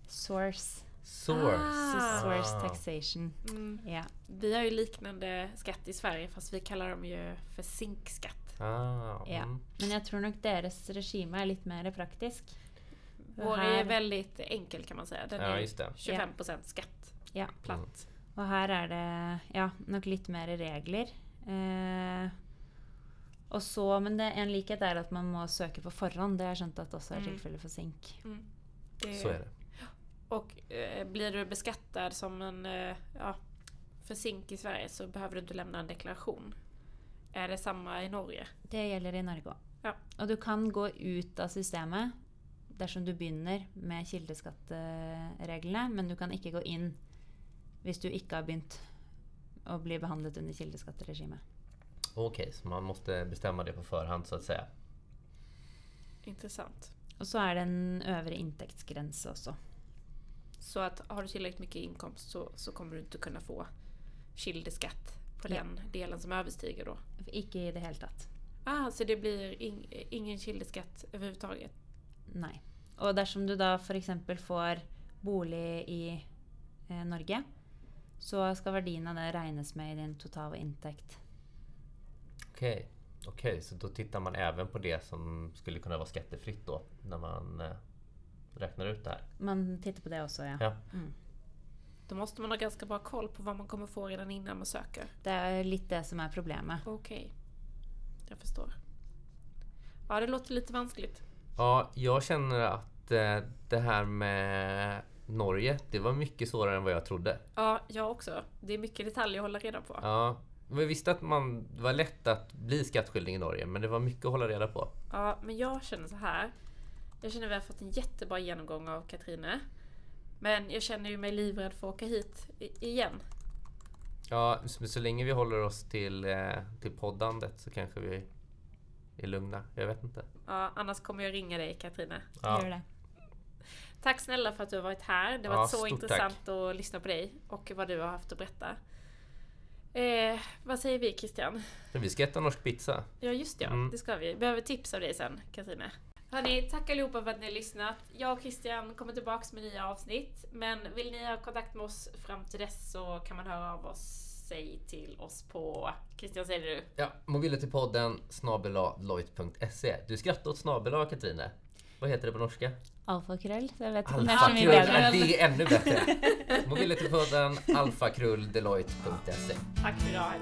Source. 0.07 0.83
Source. 1.03 1.97
Ah. 1.99 2.21
source 2.21 2.61
taxation. 2.61 3.33
Mm. 3.49 3.79
Ja. 3.85 4.03
Vi 4.27 4.53
har 4.55 4.63
ju 4.63 4.69
liknande 4.69 5.49
skatt 5.55 5.87
i 5.87 5.93
Sverige 5.93 6.27
fast 6.27 6.53
vi 6.53 6.59
kallar 6.59 6.89
dem 6.89 7.05
ju 7.05 7.35
för 7.55 7.63
zinkskatt. 7.63 8.55
Ah, 8.59 9.25
Ja. 9.27 9.43
mm. 9.43 9.59
Men 9.79 9.89
jeg 9.89 10.05
tror 10.05 10.19
nok 10.19 10.35
deres 10.43 10.89
regime 10.89 11.41
er 11.41 11.45
litt 11.45 11.65
mer 11.65 11.91
praktisk. 11.91 12.43
Vår 13.35 13.55
här- 13.57 13.79
är 13.79 13.83
väldigt 13.83 14.39
enkel 14.39 14.83
kan 14.85 14.97
man 14.97 15.07
säga. 15.07 15.27
Den 15.27 15.41
Ja, 15.41 15.47
är 15.47 15.59
just 15.59 15.77
det. 15.77 15.89
25% 15.95 16.57
skatt. 16.63 17.13
Ja. 17.33 17.47
Platt. 17.63 18.07
Og 18.35 18.47
her 18.47 18.69
er 18.69 18.87
det 18.87 19.39
ja, 19.53 19.69
nok 19.87 20.05
litt 20.05 20.27
mer 20.27 20.47
regler. 20.57 21.07
Eh, 21.47 22.29
og 23.49 23.61
så, 23.61 23.99
men 23.99 24.17
det, 24.17 24.23
en 24.35 24.51
likhet 24.51 24.81
er 24.81 24.95
at 24.95 25.11
man 25.11 25.25
må 25.31 25.47
søke 25.47 25.81
på 25.81 25.91
forhånd. 25.91 26.37
Det 26.37 26.45
har 26.47 26.55
jeg 26.55 26.63
skjønt 26.63 26.79
at 26.79 26.93
også 26.93 27.13
er 27.15 27.19
Mm. 27.21 27.27
tilfellet 27.29 27.61
for 27.61 27.69
SINK. 27.69 28.13
Mm. 28.25 28.39
Det- 29.01 29.15
Så 29.21 29.27
är 29.29 29.39
det. 29.39 29.47
Och 30.29 30.71
eh, 30.71 31.03
blir 31.07 31.31
du 31.31 31.45
beskattad 31.45 32.13
som 32.13 32.41
en, 32.41 32.65
eh, 32.65 32.95
ja, 33.19 33.35
för 34.03 34.15
zink 34.15 34.51
i 34.51 34.57
Sverige 34.57 34.89
så 34.89 35.07
behöver 35.07 35.35
du 35.35 35.41
inte 35.41 35.53
lämna 35.53 35.79
en 35.79 35.87
deklaration. 35.87 36.53
Är 37.33 37.47
det 37.47 37.57
samma 37.57 38.03
i 38.03 38.09
Norge? 38.09 38.47
Det 38.61 38.87
gjelder 38.87 39.13
i 39.13 39.21
Norge 39.23 39.43
òg. 39.43 39.55
Ja. 39.81 39.93
Og 40.17 40.27
du 40.27 40.35
kan 40.37 40.71
gå 40.71 40.89
ut 40.89 41.39
av 41.39 41.47
systemet 41.47 42.11
dersom 42.77 43.05
du 43.05 43.13
begynner 43.13 43.65
med 43.73 44.07
kildeskattereglene, 44.07 45.89
men 45.89 46.07
du 46.07 46.15
kan 46.15 46.31
ikke 46.31 46.51
gå 46.51 46.61
inn 46.65 46.93
hvis 47.83 47.99
du 47.99 48.07
ikke 48.09 48.35
har 48.39 48.43
begynt 48.47 48.77
å 49.67 49.77
bli 49.83 49.97
behandlet 49.99 50.37
under 50.39 50.53
kildeskatteregimet. 50.55 51.39
Okej, 52.15 52.51
så 52.53 52.67
man 52.67 52.83
måste 52.83 53.25
bestämma 53.25 53.63
det 53.63 53.73
på 53.73 53.83
förhand 53.83 54.27
så 54.27 54.35
att 54.35 54.43
säga. 54.43 54.65
Intressant. 56.23 56.91
Og 57.19 57.27
så 57.27 57.39
er 57.39 57.55
det 57.55 57.61
en 57.61 58.01
øvre 58.01 58.35
inntektsgrense 58.35 59.29
også. 59.31 59.55
Så 60.59 60.79
att 60.79 61.01
har 61.07 61.21
du 61.21 61.27
tillräckligt 61.27 61.59
mycket 61.59 61.75
inkomst 61.81 62.29
så, 62.31 62.51
så 62.55 62.71
kommer 62.71 62.95
du 62.95 62.99
inte 63.01 63.17
kunna 63.17 63.41
få 63.41 63.65
kildeskatt 64.35 65.17
på 65.41 65.47
Ja. 65.49 65.55
den 65.63 65.79
delen 65.91 66.19
som 66.19 66.31
överstiger 66.31 66.85
då. 66.85 66.97
Ikke 67.27 67.59
i 67.59 67.71
det 67.71 67.79
hele 67.79 67.95
tatt. 67.95 68.27
Ah, 68.65 68.91
så 68.91 69.03
det 69.03 69.17
blir 69.17 69.61
ing, 69.61 69.87
ingen 70.09 70.37
kildeskatt 70.39 71.05
överhuvudtaget? 71.11 71.71
Nei. 72.33 72.61
Og 72.97 73.15
dersom 73.15 73.47
du 73.47 73.55
da 73.57 73.75
f.eks. 73.75 74.09
får 74.45 74.81
bolig 75.21 75.83
i 75.89 76.01
eh, 76.13 77.03
Norge, 77.05 77.43
så 78.19 78.45
skal 78.55 78.77
verdien 78.79 79.07
av 79.07 79.15
det 79.15 79.31
regnes 79.35 79.75
med 79.75 79.93
i 79.93 80.01
din 80.01 80.15
totale 80.19 80.57
inntekt. 80.57 81.17
Okej, 82.51 82.87
okej, 83.27 83.61
så 83.61 83.75
då 83.75 83.87
tittar 83.87 84.19
man 84.19 84.35
även 84.35 84.67
på 84.67 84.79
det 84.79 85.03
som 85.03 85.51
skulle 85.55 85.79
kunna 85.79 85.97
vara 85.97 86.07
skattefritt 86.07 86.65
då 86.65 86.81
när 87.01 87.17
man 87.17 87.61
eh, 87.61 87.75
räknar 88.55 88.85
ut 88.85 89.03
det 89.03 89.09
här. 89.09 89.21
Man 89.37 89.81
titter 89.81 90.01
på 90.01 90.09
det 90.09 90.23
også, 90.23 90.45
ja. 90.45 90.57
Ja. 90.59 90.75
Mm. 90.93 91.13
Då 92.07 92.15
måste 92.15 92.41
man 92.41 92.51
ha 92.51 92.57
ganska 92.57 92.85
bra 92.85 92.99
koll 92.99 93.27
på 93.27 93.43
vad 93.43 93.55
man 93.55 93.67
kommer 93.67 93.87
få 93.87 94.07
redan 94.07 94.31
innan 94.31 94.57
man 94.57 94.65
söker. 94.65 95.05
Det 95.23 95.31
er 95.31 95.63
litt 95.63 95.89
det 95.89 96.03
som 96.03 96.19
er 96.19 96.29
problemet. 96.29 96.87
Okej. 96.87 97.31
Jag 98.29 98.37
förstår. 98.37 98.73
Ja, 100.09 100.19
det 100.19 100.27
låter 100.27 100.53
lite 100.53 100.73
vanskligt. 100.73 101.23
Ja, 101.57 101.91
jag 101.93 102.23
känner 102.23 102.59
att 102.59 103.11
eh, 103.11 103.37
det 103.69 103.79
här 103.79 104.05
med 104.05 105.01
Norge, 105.25 105.79
det 105.91 105.99
var 105.99 106.13
mycket 106.13 106.49
svårare 106.49 106.77
än 106.77 106.83
vad 106.83 106.93
jag 106.93 107.05
trodde. 107.05 107.39
Ja, 107.55 107.79
jag 107.87 108.11
också. 108.11 108.43
Det 108.59 108.73
är 108.73 108.77
mycket 108.77 109.05
detaljer 109.05 109.39
att 109.39 109.43
hålla 109.43 109.59
reda 109.59 109.81
på. 109.81 109.99
Ja, 110.01 110.37
vi 110.67 110.85
visste 110.85 111.11
att 111.11 111.21
man, 111.21 111.67
det 111.75 111.81
var 111.81 111.93
lätt 111.93 112.27
att 112.27 112.53
bli 112.53 112.83
skattskyldig 112.83 113.33
i 113.33 113.37
Norge, 113.37 113.65
men 113.65 113.81
det 113.81 113.87
var 113.87 113.99
mycket 113.99 114.25
att 114.25 114.31
hålla 114.31 114.47
reda 114.47 114.67
på. 114.67 114.89
Ja, 115.11 115.39
men 115.43 115.57
jag 115.57 115.83
känner 115.83 116.07
så 116.07 116.15
här. 116.15 116.51
Jag 117.21 117.31
känner 117.31 117.45
att 117.45 117.51
vi 117.51 117.55
har 117.55 117.61
fått 117.61 117.81
en 117.81 117.89
jättebra 117.89 118.39
genomgång 118.39 118.87
av 118.87 119.01
Katrine. 119.01 119.59
Men 120.39 120.69
jag 120.69 120.81
känner 120.81 121.09
ju 121.09 121.17
mig 121.17 121.31
livrädd 121.31 121.73
för 121.73 121.87
att 121.89 121.93
åka 121.93 122.05
hit 122.05 122.47
igen. 122.59 123.21
Ja, 124.29 124.59
så, 124.65 124.87
så 124.87 124.99
länge 124.99 125.25
vi 125.25 125.31
håller 125.31 125.59
oss 125.59 125.83
till, 125.83 126.25
eh, 126.25 126.53
till 126.81 126.91
poddandet 126.91 127.59
så 127.59 127.69
kanske 127.69 127.99
vi 127.99 128.23
är 129.17 129.27
lugna. 129.27 129.63
Jag 129.75 129.87
vet 129.87 130.03
inte. 130.03 130.25
Ja, 130.47 130.71
annars 130.75 130.99
kommer 130.99 131.23
jag 131.23 131.33
ringa 131.33 131.57
dig 131.57 131.77
Katrine. 131.81 132.21
Gör 132.43 132.69
det. 132.69 132.81
Tack 134.01 134.19
snälla 134.19 134.51
för 134.53 134.63
att 134.63 134.69
du 134.69 134.75
har 134.75 134.83
varit 134.83 135.01
här. 135.01 135.37
Det 135.37 135.47
har 135.47 135.55
Ja, 135.55 135.59
varit 135.59 135.69
så 135.69 135.87
intressant 135.87 136.49
att 136.49 136.75
lyssna 136.75 136.99
på 136.99 137.07
dig 137.07 137.33
och 137.47 137.71
vad 137.75 137.87
du 137.87 137.99
har 137.99 138.07
haft 138.07 138.31
att 138.31 138.37
berätta. 138.37 138.75
Eh, 139.93 140.39
vad 140.63 140.79
säger 140.79 140.99
vi 140.99 141.17
Christian? 141.17 141.63
Vi 141.91 142.09
ska 142.09 142.23
äta 142.23 142.39
norsk 142.39 142.63
pizza. 142.63 143.03
Ja 143.19 143.31
just 143.31 143.59
det, 143.59 143.65
ja. 143.65 143.71
Mm. 143.71 143.91
det 143.91 143.97
ska 143.97 144.15
vi. 144.15 144.35
Behöver 144.35 144.61
tips 144.61 144.93
av 144.93 144.99
dig 144.99 145.13
sen 145.13 145.41
Katrine. 145.51 145.91
Hörni, 146.31 146.61
tack 146.61 146.89
allihopa 146.89 147.23
för 147.23 147.31
att 147.31 147.39
ni 147.39 147.45
har 147.45 147.53
lyssnat. 147.53 147.95
Jag 148.17 148.31
och 148.33 148.41
Christian 148.41 148.95
kommer 148.95 149.13
tillbaks 149.13 149.53
med 149.53 149.63
nya 149.63 149.87
avsnitt. 149.87 150.45
Men 150.51 150.79
vill 150.95 151.11
ni 151.11 151.25
ha 151.25 151.37
kontakt 151.37 151.75
med 151.75 151.85
oss 151.85 152.09
fram 152.25 152.45
till 152.45 152.59
dess 152.59 152.91
så 152.91 153.19
kan 153.19 153.37
man 153.37 153.47
höra 153.47 153.73
av 153.73 153.85
oss 153.85 154.32
sig 154.43 154.79
till 154.87 155.15
oss 155.19 155.43
på... 155.51 155.89
Christian 156.17 156.45
säger 156.45 156.61
du? 156.61 156.83
Ja, 156.95 157.13
mobilitypodden 157.25 158.19
snabeladeloit.se. 158.29 159.95
Du 160.07 160.17
skrattar 160.17 160.51
åt 160.51 160.57
snabela 160.57 161.05
Katrine. 161.05 161.51
Vad 161.99 162.09
heter 162.09 162.27
det 162.27 162.33
på 162.33 162.39
norska? 162.39 162.71
Alfakrull. 163.05 163.69
mye 163.79 164.73
Ja, 164.73 165.11
det 165.11 165.39
är 165.39 165.49
ännu 165.49 165.65
bättre. 165.65 165.99
Mobilitypodden 166.67 167.57
alfakruldeloit.se. 167.75 169.55
Tack 169.81 169.99
för 169.99 170.09
idag. 170.09 170.33